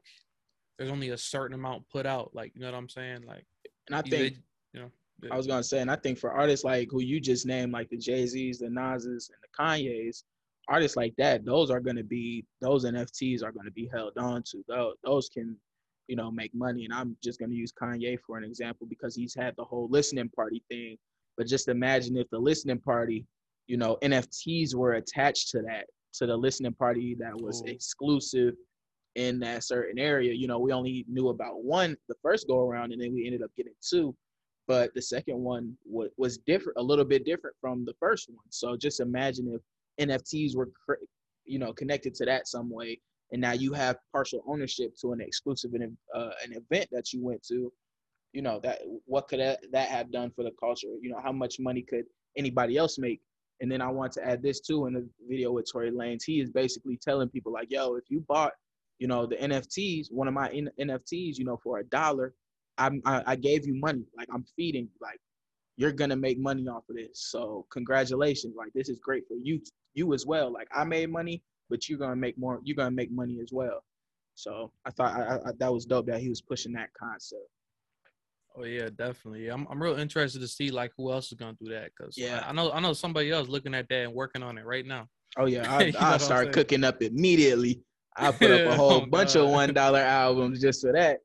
there's 0.77 0.91
only 0.91 1.10
a 1.10 1.18
certain 1.18 1.53
amount 1.53 1.89
put 1.89 2.06
out, 2.06 2.32
like 2.34 2.51
you 2.56 2.62
know 2.62 2.72
what 2.72 2.77
I'm 2.77 2.89
saying? 2.89 3.24
Like, 3.27 3.46
and 3.88 3.96
I 3.96 4.01
think 4.01 4.38
you 4.74 4.82
know. 4.82 4.91
I 5.32 5.38
was 5.38 5.46
gonna 5.46 5.63
say, 5.63 5.80
and 5.80 5.91
I 5.91 5.96
think 5.96 6.18
for 6.18 6.32
artists 6.32 6.65
like 6.65 6.89
who 6.89 7.01
you 7.01 7.20
just 7.20 7.46
named, 7.46 7.72
like 7.72 7.89
the 7.89 7.98
Jay 7.98 8.25
Z's, 8.25 8.58
the 8.58 8.70
Nas's, 8.70 9.30
and 9.30 9.38
the 9.44 9.56
Kanyes, 9.56 10.24
artists 10.68 10.98
like 10.98 11.13
that, 11.18 11.46
those 11.46 11.70
are 11.70 11.80
gonna 11.80 12.03
be 12.03 12.46
those 12.62 12.86
NFTs 12.86 13.44
are 13.44 13.51
gonna 13.51 13.72
be 13.72 13.89
held 13.94 14.18
on 14.18 14.41
to. 14.44 14.63
Those 14.68 14.96
those 15.03 15.30
can 15.30 15.56
you 16.12 16.18
know, 16.18 16.30
make 16.30 16.53
money. 16.53 16.84
And 16.84 16.94
I'm 16.94 17.15
just 17.24 17.39
going 17.39 17.51
to 17.51 17.56
use 17.56 17.72
Kanye 17.72 18.18
for 18.27 18.38
an 18.38 18.44
example 18.44 18.86
because 18.86 19.15
he's 19.15 19.34
had 19.34 19.56
the 19.56 19.63
whole 19.63 19.88
listening 19.89 20.27
party 20.36 20.62
thing. 20.70 20.98
But 21.38 21.48
just 21.48 21.70
imagine 21.70 22.18
if 22.18 22.30
the 22.30 22.38
listening 22.38 22.80
party, 22.80 23.25
you 23.68 23.77
know, 23.77 23.98
NFTs 24.03 24.75
were 24.75 24.96
attached 24.96 25.51
to 25.51 25.62
that, 25.62 25.86
to 26.15 26.25
the 26.25 26.36
listening 26.36 26.74
party 26.74 27.15
that 27.18 27.34
was 27.39 27.63
exclusive 27.65 28.56
in 29.15 29.39
that 29.39 29.63
certain 29.63 29.98
area. 29.98 30.34
You 30.34 30.48
know, 30.48 30.60
we 30.60 30.74
only 30.74 31.06
knew 31.08 31.30
about 31.30 31.63
one 31.63 31.96
the 32.10 32.15
first 32.22 32.46
go 32.46 32.60
around, 32.60 32.91
and 32.91 33.01
then 33.01 33.13
we 33.13 33.25
ended 33.25 33.41
up 33.41 33.51
getting 33.56 33.72
two. 33.82 34.13
But 34.68 34.94
the 34.94 35.01
second 35.01 35.39
one 35.39 35.77
was, 35.86 36.10
was 36.18 36.39
different, 36.39 36.77
a 36.77 36.84
little 36.84 37.06
bit 37.06 37.24
different 37.24 37.56
from 37.62 37.86
the 37.86 37.94
first 38.01 38.27
one. 38.27 38.46
So 38.50 38.75
just 38.75 39.00
imagine 39.00 39.58
if 39.58 40.10
NFTs 40.10 40.58
were, 40.58 40.70
you 41.46 41.58
know, 41.58 41.72
connected 41.72 42.13
to 42.15 42.25
that 42.25 42.50
some 42.50 42.70
way 42.70 43.00
and 43.31 43.41
now 43.41 43.53
you 43.53 43.73
have 43.73 43.97
partial 44.11 44.43
ownership 44.47 44.95
to 45.01 45.13
an 45.13 45.21
exclusive 45.21 45.73
an, 45.73 45.97
uh, 46.13 46.31
an 46.43 46.53
event 46.53 46.89
that 46.91 47.13
you 47.13 47.23
went 47.23 47.41
to 47.43 47.71
you 48.33 48.41
know 48.41 48.59
that 48.63 48.79
what 49.05 49.27
could 49.27 49.39
that, 49.39 49.59
that 49.71 49.89
have 49.89 50.11
done 50.11 50.31
for 50.31 50.43
the 50.43 50.51
culture? 50.59 50.88
You 51.01 51.09
know 51.11 51.19
how 51.21 51.31
much 51.31 51.59
money 51.59 51.81
could 51.81 52.05
anybody 52.38 52.77
else 52.77 52.97
make? 52.97 53.21
And 53.61 53.71
then 53.71 53.81
i 53.81 53.89
want 53.89 54.11
to 54.13 54.27
add 54.27 54.41
this 54.41 54.59
too 54.59 54.88
in 54.88 54.93
the 54.93 55.07
video 55.29 55.51
with 55.51 55.71
Tory 55.71 55.91
Lanez. 55.91 56.23
He 56.25 56.39
is 56.41 56.50
basically 56.50 56.97
telling 56.97 57.29
people 57.29 57.51
like 57.53 57.69
yo 57.71 57.95
if 57.95 58.05
you 58.09 58.21
bought 58.27 58.53
you 59.00 59.07
know 59.07 59.25
the 59.25 59.35
nfts 59.38 60.11
one 60.11 60.27
of 60.27 60.33
my 60.33 60.50
N- 60.50 60.71
nfts 60.79 61.38
you 61.38 61.45
know 61.45 61.57
for 61.63 61.79
a 61.79 61.83
dollar 61.85 62.33
I'm, 62.77 63.01
I, 63.05 63.21
I 63.27 63.35
gave 63.35 63.67
you 63.67 63.75
money. 63.75 64.03
Like 64.17 64.27
i'm 64.33 64.45
feeding 64.55 64.83
you. 64.83 64.97
Like 65.01 65.19
you're 65.77 65.91
gonna 65.91 66.15
make 66.15 66.39
money 66.39 66.67
off 66.67 66.83
of 66.89 66.95
this. 66.95 67.09
So 67.31 67.65
congratulations. 67.71 68.55
Like 68.57 68.73
this 68.73 68.89
is 68.89 69.00
great 69.00 69.27
for 69.27 69.35
you 69.41 69.61
you 69.93 70.13
as 70.13 70.25
well. 70.25 70.51
Like 70.51 70.67
i 70.73 70.83
made 70.83 71.11
money 71.11 71.43
but 71.71 71.89
you're 71.89 71.97
gonna 71.97 72.15
make 72.15 72.37
more. 72.37 72.59
You're 72.63 72.75
gonna 72.75 72.91
make 72.91 73.11
money 73.11 73.39
as 73.41 73.49
well. 73.51 73.83
So 74.35 74.71
I 74.85 74.91
thought 74.91 75.13
I, 75.15 75.35
I, 75.37 75.51
that 75.57 75.73
was 75.73 75.85
dope 75.85 76.05
that 76.07 76.19
he 76.19 76.29
was 76.29 76.41
pushing 76.41 76.73
that 76.73 76.89
concept. 76.93 77.41
Oh 78.55 78.65
yeah, 78.65 78.89
definitely. 78.95 79.47
I'm 79.47 79.65
I'm 79.71 79.81
real 79.81 79.97
interested 79.97 80.41
to 80.41 80.47
see 80.47 80.69
like 80.69 80.91
who 80.97 81.11
else 81.11 81.31
is 81.31 81.37
gonna 81.37 81.57
do 81.59 81.71
that 81.71 81.91
because 81.97 82.17
yeah, 82.17 82.43
I, 82.45 82.49
I, 82.49 82.51
know 82.51 82.71
I 82.71 82.79
know 82.81 82.93
somebody 82.93 83.31
else 83.31 83.47
looking 83.47 83.73
at 83.73 83.87
that 83.89 84.03
and 84.03 84.13
working 84.13 84.43
on 84.43 84.57
it 84.57 84.65
right 84.65 84.85
now. 84.85 85.07
Oh 85.37 85.45
yeah, 85.45 85.73
I 85.73 85.93
I 85.97 86.17
start 86.17 86.51
cooking 86.51 86.83
up 86.83 87.01
immediately. 87.01 87.81
I 88.17 88.31
put 88.31 88.51
up 88.51 88.73
a 88.73 88.75
whole 88.75 89.03
oh, 89.03 89.05
bunch 89.05 89.35
God. 89.35 89.45
of 89.45 89.49
one 89.51 89.73
dollar 89.73 89.99
albums 89.99 90.59
just 90.61 90.81
for 90.81 90.91
that. 90.91 91.19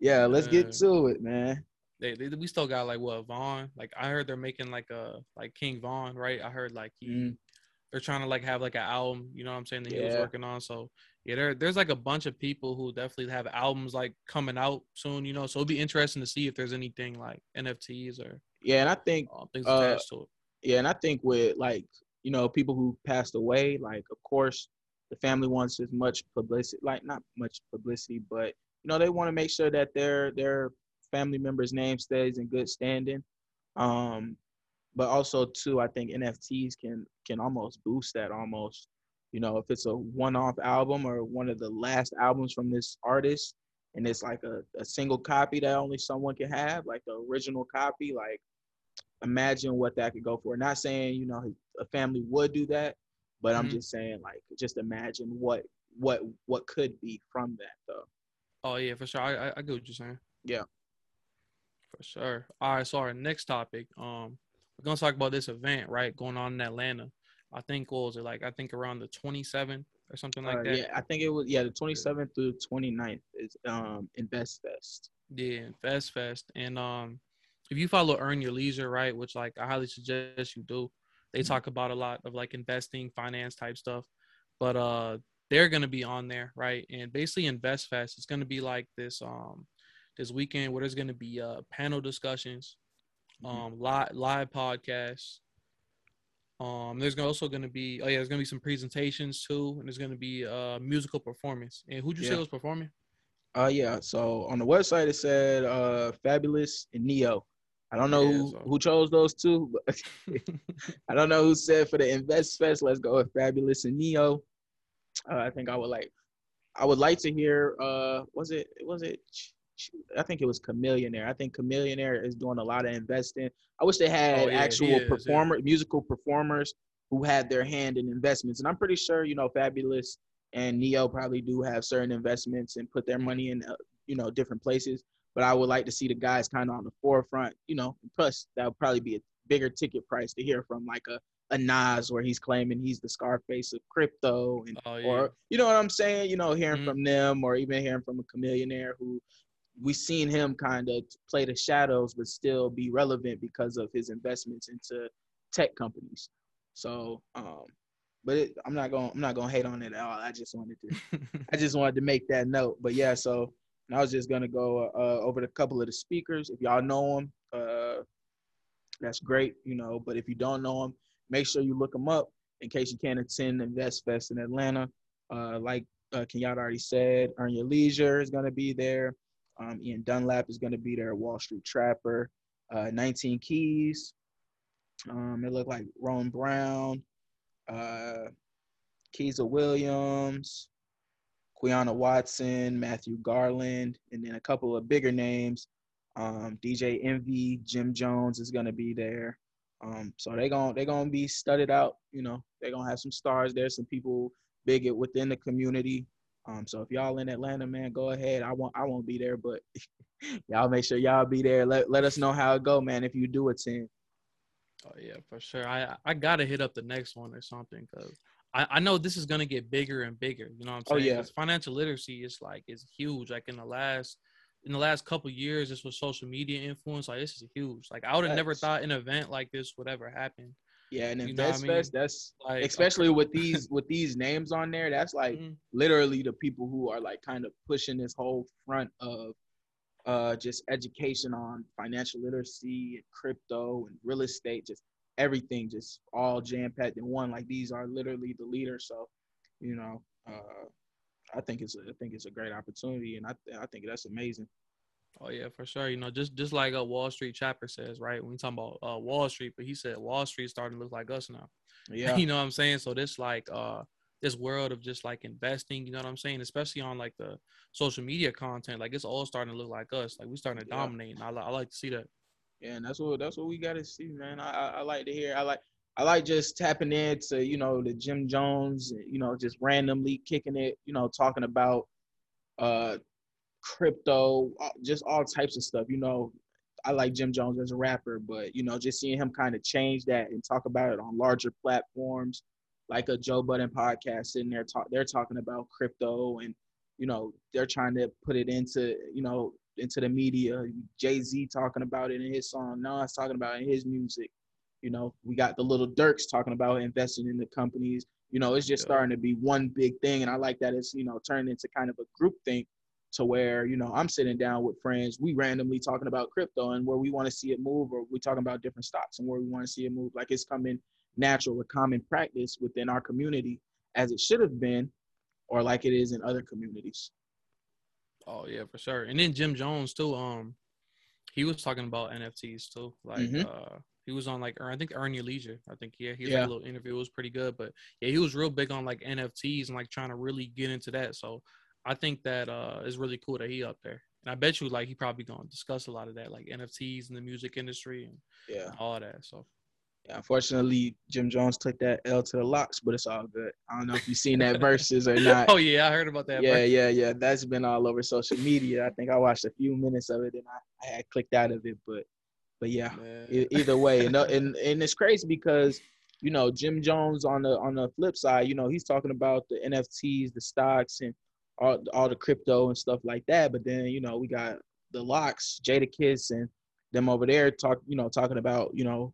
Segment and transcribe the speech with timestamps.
[0.00, 1.62] Yeah, let's get to it, man.
[2.00, 3.68] They, they, we still got like what Von.
[3.76, 6.40] Like I heard they're making like a like King Von, right?
[6.42, 7.36] I heard like he mm
[7.90, 9.98] they're trying to like have like an album, you know what I'm saying, that yeah.
[9.98, 10.60] he was working on.
[10.60, 10.90] So
[11.24, 14.82] yeah, there there's like a bunch of people who definitely have albums like coming out
[14.94, 15.46] soon, you know.
[15.46, 18.94] So it'll be interesting to see if there's anything like NFTs or yeah, and I
[18.94, 20.28] think uh, things attached to it.
[20.62, 21.84] Yeah, and I think with like
[22.22, 24.68] you know people who passed away, like of course
[25.10, 29.28] the family wants as much publicity, like not much publicity, but you know they want
[29.28, 30.70] to make sure that their their
[31.10, 33.22] family member's name stays in good standing.
[33.76, 34.36] Um,
[34.96, 38.88] but also too, I think NFTs can can almost boost that almost.
[39.32, 42.96] You know, if it's a one-off album or one of the last albums from this
[43.04, 43.54] artist,
[43.94, 47.64] and it's like a, a single copy that only someone can have, like the original
[47.72, 48.40] copy, like
[49.22, 50.56] imagine what that could go for.
[50.56, 52.96] Not saying you know a family would do that,
[53.40, 53.66] but mm-hmm.
[53.66, 55.62] I'm just saying like just imagine what
[55.98, 58.04] what what could be from that though.
[58.64, 59.20] Oh yeah, for sure.
[59.20, 60.18] I I get what you're saying.
[60.44, 60.62] Yeah,
[61.96, 62.46] for sure.
[62.60, 64.38] All right, so our next topic, um,
[64.80, 67.10] we're gonna talk about this event, right, going on in Atlanta.
[67.52, 68.42] I think what was it like?
[68.42, 70.78] I think around the 27th or something like uh, that.
[70.78, 75.10] Yeah, I think it was yeah the 27th through 29th is um Invest Fest.
[75.34, 77.20] Yeah, Invest Fest, and um
[77.70, 80.90] if you follow Earn Your Leisure, right, which like I highly suggest you do.
[81.32, 81.46] They mm-hmm.
[81.46, 84.04] talk about a lot of like investing, finance type stuff,
[84.58, 85.18] but uh
[85.50, 86.86] they're gonna be on there, right?
[86.90, 89.66] And basically Invest Fest is gonna be like this um
[90.16, 92.76] this weekend where there's gonna be uh panel discussions.
[93.44, 95.38] Um, live live podcasts.
[96.60, 99.76] Um, there's also going to be oh yeah, there's going to be some presentations too,
[99.78, 101.82] and there's going to be a musical performance.
[101.88, 102.30] And who'd you yeah.
[102.30, 102.90] say was performing?
[103.56, 107.44] Uh yeah, so on the website it said uh Fabolous and Ne-Yo.
[107.92, 108.62] I don't know yeah, who, so.
[108.64, 110.00] who chose those two, but
[111.08, 114.40] I don't know who said for the Invest Fest, let's go with Fabolous and Ne-Yo.
[115.30, 116.12] Uh, I think I would like
[116.76, 119.18] I would like to hear uh was it was it
[120.16, 121.28] I think it was Chamillionaire.
[121.28, 123.48] I think Chamillionaire is doing a lot of investing.
[123.80, 125.64] I wish they had oh, yeah, actual performer, yeah.
[125.64, 126.74] musical performers
[127.10, 128.60] who had their hand in investments.
[128.60, 130.18] And I'm pretty sure, you know, Fabolous
[130.52, 133.74] and Ne-Yo probably do have certain investments and put their money in, uh,
[134.06, 135.02] you know, different places.
[135.34, 137.96] But I would like to see the guys kind of on the forefront, you know.
[138.16, 141.18] Plus, that would probably be a bigger ticket price to hear from like a
[141.50, 145.06] a Nas where he's claiming he's the Scarface of crypto, and oh, yeah.
[145.06, 146.88] or you know what I'm saying, you know, hearing mm-hmm.
[146.88, 149.20] from them, or even hearing from a Chamillionaire who
[149.82, 154.10] we seen him kind of play the shadows, but still be relevant because of his
[154.10, 155.08] investments into
[155.52, 156.28] tech companies.
[156.74, 157.64] So, um,
[158.24, 159.10] but it, I'm not going.
[159.14, 160.18] I'm not going to hate on it at all.
[160.18, 161.20] I just wanted to.
[161.52, 162.76] I just wanted to make that note.
[162.82, 163.52] But yeah, so
[163.92, 166.50] I was just gonna go uh, over a couple of the speakers.
[166.50, 168.02] If y'all know them, uh,
[169.00, 169.54] that's great.
[169.64, 170.94] You know, but if you don't know them,
[171.28, 172.28] make sure you look them up
[172.60, 174.88] in case you can't attend Invest Fest in Atlanta.
[175.32, 179.14] Uh, like uh, Kenyatta already said, Earn Your Leisure is gonna be there.
[179.60, 181.14] Um, Ian Dunlap is going to be there.
[181.14, 182.30] Wall Street Trapper.
[182.74, 184.14] uh, 19 Keys.
[185.08, 187.02] Um, it looked like Ron Brown,
[187.68, 188.26] uh,
[189.38, 190.68] Williams,
[191.62, 195.66] Quiana Watson, Matthew Garland, and then a couple of bigger names.
[196.16, 199.38] Um, DJ Envy, Jim Jones is gonna be there.
[199.82, 201.96] Um, so they're going they're gonna be studded out.
[202.12, 204.32] You know, they're gonna have some stars there, some people
[204.66, 206.06] big within the community.
[206.46, 208.42] Um, so if y'all in Atlanta, man, go ahead.
[208.42, 209.60] I won't I won't be there, but
[210.48, 211.66] y'all make sure y'all be there.
[211.66, 213.04] Let let us know how it go, man.
[213.04, 213.88] If you do attend.
[214.86, 215.68] Oh yeah, for sure.
[215.68, 218.18] I I gotta hit up the next one or something because
[218.54, 220.50] I, I know this is gonna get bigger and bigger.
[220.58, 221.12] You know what I'm oh, saying?
[221.12, 221.24] Oh yeah.
[221.36, 223.30] Financial literacy is like is huge.
[223.30, 224.16] Like in the last
[224.64, 227.08] in the last couple years, this was social media influence.
[227.08, 227.88] Like this is huge.
[227.90, 230.54] Like I would have never thought an event like this would ever happen.
[230.90, 232.02] Yeah, and Invest Fest, I mean?
[232.02, 233.14] that's like, especially okay.
[233.14, 235.52] with these with these names on there, that's like mm-hmm.
[235.72, 239.32] literally the people who are like kind of pushing this whole front of
[240.06, 244.82] uh just education on financial literacy and crypto and real estate, just
[245.18, 247.30] everything just all jam packed in one.
[247.30, 248.86] Like these are literally the leaders.
[248.88, 249.08] So,
[249.60, 250.66] you know, uh
[251.36, 254.06] I think it's a, I think it's a great opportunity and I I think that's
[254.06, 254.48] amazing.
[255.20, 255.88] Oh yeah, for sure.
[255.88, 258.22] You know, just just like a Wall Street Trapper says, right?
[258.22, 260.92] When we talk about uh, Wall Street, but he said Wall Street starting to look
[260.92, 261.48] like us now.
[261.90, 262.16] Yeah.
[262.16, 262.78] you know what I'm saying?
[262.78, 263.82] So this like uh
[264.22, 266.40] this world of just like investing, you know what I'm saying?
[266.40, 267.38] Especially on like the
[267.72, 270.16] social media content, like it's all starting to look like us.
[270.18, 270.76] Like we starting to yeah.
[270.76, 271.18] dominate.
[271.18, 272.06] And I, I like to see that.
[272.60, 274.38] Yeah, and that's what that's what we got to see, man.
[274.38, 275.34] I, I, I like to hear.
[275.36, 275.60] I like
[275.96, 280.56] I like just tapping into you know the Jim Jones, you know, just randomly kicking
[280.56, 281.88] it, you know, talking about
[282.58, 282.98] uh
[283.62, 285.86] crypto, uh, just all types of stuff.
[285.88, 286.32] You know,
[286.84, 289.62] I like Jim Jones as a rapper, but you know, just seeing him kind of
[289.62, 292.42] change that and talk about it on larger platforms,
[292.88, 296.54] like a Joe Budden podcast, sitting there talk, they're talking about crypto and
[296.98, 300.64] you know they're trying to put it into you know into the media.
[300.98, 302.80] Jay Z talking about it in his song.
[302.82, 304.30] Nas talking about it in his music.
[304.82, 308.06] You know, we got the little Dirks talking about investing in the companies.
[308.30, 308.86] You know, it's just yeah.
[308.86, 311.68] starting to be one big thing, and I like that it's you know turned into
[311.76, 312.66] kind of a group thing
[313.12, 316.86] to where you know I'm sitting down with friends, we randomly talking about crypto and
[316.86, 319.40] where we want to see it move, or we talking about different stocks and where
[319.40, 320.12] we want to see it move.
[320.14, 320.78] Like it's coming
[321.16, 323.60] natural or common practice within our community
[323.96, 324.90] as it should have been,
[325.48, 327.10] or like it is in other communities.
[328.26, 329.04] Oh yeah, for sure.
[329.04, 330.14] And then Jim Jones too.
[330.14, 330.54] Um,
[331.32, 332.94] he was talking about NFTs too.
[333.04, 333.48] Like mm-hmm.
[333.48, 335.58] uh, he was on like I think Earn Your Leisure.
[335.70, 336.40] I think yeah, he yeah.
[336.40, 336.94] a little interview.
[336.94, 337.56] It was pretty good.
[337.56, 340.70] But yeah, he was real big on like NFTs and like trying to really get
[340.70, 341.16] into that.
[341.16, 341.42] So
[341.86, 344.02] I think that uh is really cool that he up there.
[344.24, 347.08] And I bet you like he probably gonna discuss a lot of that, like NFTs
[347.08, 348.16] in the music industry and
[348.48, 349.24] yeah, all that.
[349.24, 349.46] So
[350.06, 353.52] yeah, unfortunately, Jim Jones took that L to the LOX, but it's all good.
[353.70, 355.48] I don't know if you've seen that Verzuz or not.
[355.48, 356.42] oh yeah, I heard about that.
[356.42, 356.70] Yeah, versus.
[356.70, 357.12] yeah, yeah.
[357.16, 358.86] That's been all over social media.
[358.86, 361.52] I think I watched a few minutes of it and I, I had clicked out
[361.52, 362.04] of it, but
[362.60, 362.92] but yeah,
[363.30, 365.80] either way, and, and and it's crazy because
[366.20, 369.44] you know Jim Jones on the on the flip side, you know he's talking about
[369.48, 371.14] the NFTs, the stocks, and
[371.60, 373.52] all, all the crypto and stuff like that.
[373.52, 374.58] But then, you know, we got
[374.92, 376.48] the LOX, Jada Jadakiss and
[376.92, 379.12] them over there talk, you know, talking about, you know,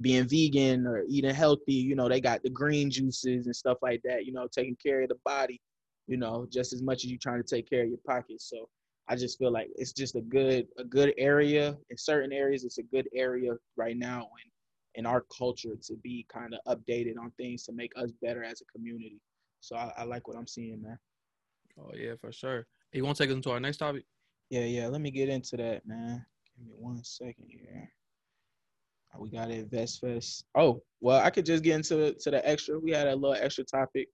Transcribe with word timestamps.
being 0.00 0.28
vegan 0.28 0.86
or 0.86 1.04
eating 1.08 1.34
healthy. 1.34 1.74
You 1.74 1.96
know, 1.96 2.08
they 2.08 2.20
got 2.20 2.42
the 2.42 2.50
green 2.50 2.90
juices 2.90 3.46
and 3.46 3.56
stuff 3.56 3.78
like 3.82 4.00
that, 4.04 4.24
you 4.24 4.32
know, 4.32 4.46
taking 4.50 4.76
care 4.76 5.02
of 5.02 5.08
the 5.08 5.18
body, 5.24 5.60
you 6.06 6.16
know, 6.16 6.46
just 6.50 6.72
as 6.72 6.82
much 6.82 7.04
as 7.04 7.10
you 7.10 7.18
trying 7.18 7.42
to 7.42 7.56
take 7.56 7.68
care 7.68 7.82
of 7.82 7.88
your 7.88 7.98
pockets. 8.06 8.48
So 8.48 8.68
I 9.08 9.16
just 9.16 9.38
feel 9.38 9.52
like 9.52 9.68
it's 9.76 9.92
just 9.92 10.16
a 10.16 10.20
good, 10.20 10.66
a 10.78 10.84
good 10.84 11.12
area. 11.18 11.76
In 11.90 11.98
certain 11.98 12.32
areas, 12.32 12.64
it's 12.64 12.78
a 12.78 12.82
good 12.82 13.08
area 13.14 13.52
right 13.76 13.96
now 13.96 14.18
and 14.20 14.52
in 14.94 15.06
our 15.06 15.24
culture 15.36 15.76
to 15.80 15.96
be 15.96 16.26
kind 16.32 16.54
of 16.54 16.76
updated 16.76 17.18
on 17.20 17.30
things 17.36 17.64
to 17.64 17.72
make 17.72 17.92
us 17.96 18.10
better 18.22 18.42
as 18.42 18.60
a 18.60 18.64
community. 18.76 19.20
So 19.60 19.76
I, 19.76 19.92
I 19.98 20.04
like 20.04 20.26
what 20.28 20.36
I'm 20.36 20.46
seeing, 20.46 20.82
man. 20.82 20.98
Oh 21.78 21.90
yeah, 21.94 22.14
for 22.20 22.32
sure. 22.32 22.66
You 22.92 23.04
want 23.04 23.16
to 23.16 23.22
take 23.22 23.30
us 23.30 23.36
into 23.36 23.50
our 23.50 23.60
next 23.60 23.78
topic? 23.78 24.04
Yeah, 24.50 24.64
yeah. 24.64 24.86
Let 24.88 25.00
me 25.00 25.10
get 25.10 25.28
into 25.28 25.56
that, 25.58 25.86
man. 25.86 26.24
Give 26.56 26.66
me 26.66 26.72
one 26.78 27.04
second 27.04 27.46
here. 27.48 27.90
Oh, 29.14 29.20
we 29.22 29.30
got 29.30 29.50
Invest 29.50 30.00
Fest. 30.00 30.44
Oh, 30.54 30.82
well, 31.00 31.20
I 31.22 31.30
could 31.30 31.46
just 31.46 31.62
get 31.62 31.76
into 31.76 32.14
to 32.14 32.30
the 32.30 32.48
extra. 32.48 32.78
We 32.78 32.90
had 32.90 33.06
a 33.06 33.14
little 33.14 33.34
extra 33.34 33.64
topic. 33.64 34.08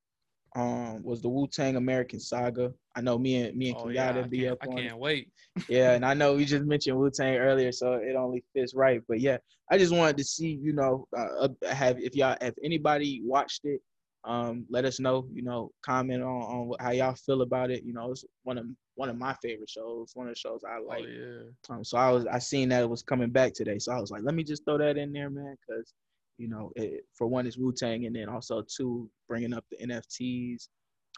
Um, 0.57 1.03
was 1.03 1.21
the 1.21 1.29
Wu 1.29 1.49
Tang 1.49 1.75
American 1.75 2.21
Saga. 2.21 2.73
I 2.95 3.01
know 3.01 3.19
me 3.19 3.43
and 3.43 3.57
me 3.57 3.71
and 3.71 3.79
oh, 3.79 3.87
Kenyatta 3.87 4.17
yeah, 4.17 4.27
be 4.29 4.49
up 4.49 4.59
on. 4.69 4.79
I 4.79 4.83
can't 4.83 4.99
wait. 4.99 5.31
yeah, 5.69 5.95
and 5.95 6.05
I 6.05 6.15
know 6.15 6.35
we 6.35 6.45
just 6.45 6.65
mentioned 6.65 6.97
Wu 6.97 7.11
Tang 7.11 7.37
earlier, 7.37 7.73
so 7.73 7.95
it 7.95 8.15
only 8.15 8.45
fits 8.55 8.73
right. 8.73 9.01
But 9.09 9.21
yeah, 9.21 9.39
I 9.71 9.79
just 9.79 9.93
wanted 9.93 10.17
to 10.19 10.25
see, 10.25 10.59
you 10.63 10.73
know, 10.73 11.09
uh, 11.17 11.49
have 11.69 11.99
if 11.99 12.15
y'all, 12.15 12.37
if 12.41 12.55
anybody 12.63 13.21
watched 13.25 13.65
it, 13.65 13.81
um, 14.27 14.65
let 14.71 14.85
us 14.85 15.01
know, 15.01 15.27
you 15.33 15.43
know, 15.43 15.71
comment 15.85 16.23
on, 16.23 16.43
on 16.43 16.73
how 16.81 16.91
y'all 16.93 17.15
feel 17.15 17.43
about 17.43 17.71
it. 17.71 17.85
You 17.85 17.93
know, 17.93 18.11
it's 18.11 18.25
one 18.43 18.59
of 18.59 18.67
one 18.95 19.09
of 19.09 19.19
my 19.19 19.35
favorite 19.43 19.69
shows, 19.69 20.13
one 20.15 20.29
of 20.29 20.35
the 20.35 20.39
shows 20.39 20.63
I 20.65 20.79
oh, 20.81 20.87
like. 20.87 21.05
Oh, 21.05 21.43
yeah. 21.69 21.75
Um, 21.77 21.85
so 21.85 21.99
I 21.99 22.11
was 22.11 22.27
I 22.27 22.39
seen 22.39 22.69
that 22.71 22.83
it 22.83 22.89
was 22.89 23.03
coming 23.03 23.31
back 23.31 23.53
today, 23.53 23.79
so 23.79 23.93
I 23.93 24.01
was 24.01 24.11
like, 24.11 24.23
let 24.25 24.35
me 24.35 24.45
just 24.45 24.65
throw 24.65 24.79
that 24.79 24.97
in 24.97 25.13
there, 25.13 25.31
man, 25.31 25.57
because 25.67 25.93
you 26.39 26.49
know, 26.49 26.73
it, 26.75 27.05
for 27.13 27.27
one, 27.27 27.47
it's 27.47 27.59
Wu 27.59 27.73
Tang, 27.73 28.07
and 28.07 28.17
then 28.17 28.29
also 28.29 28.63
two, 28.63 29.09
bringing 29.29 29.53
up 29.53 29.65
the 29.71 29.87
NFTs, 29.87 30.69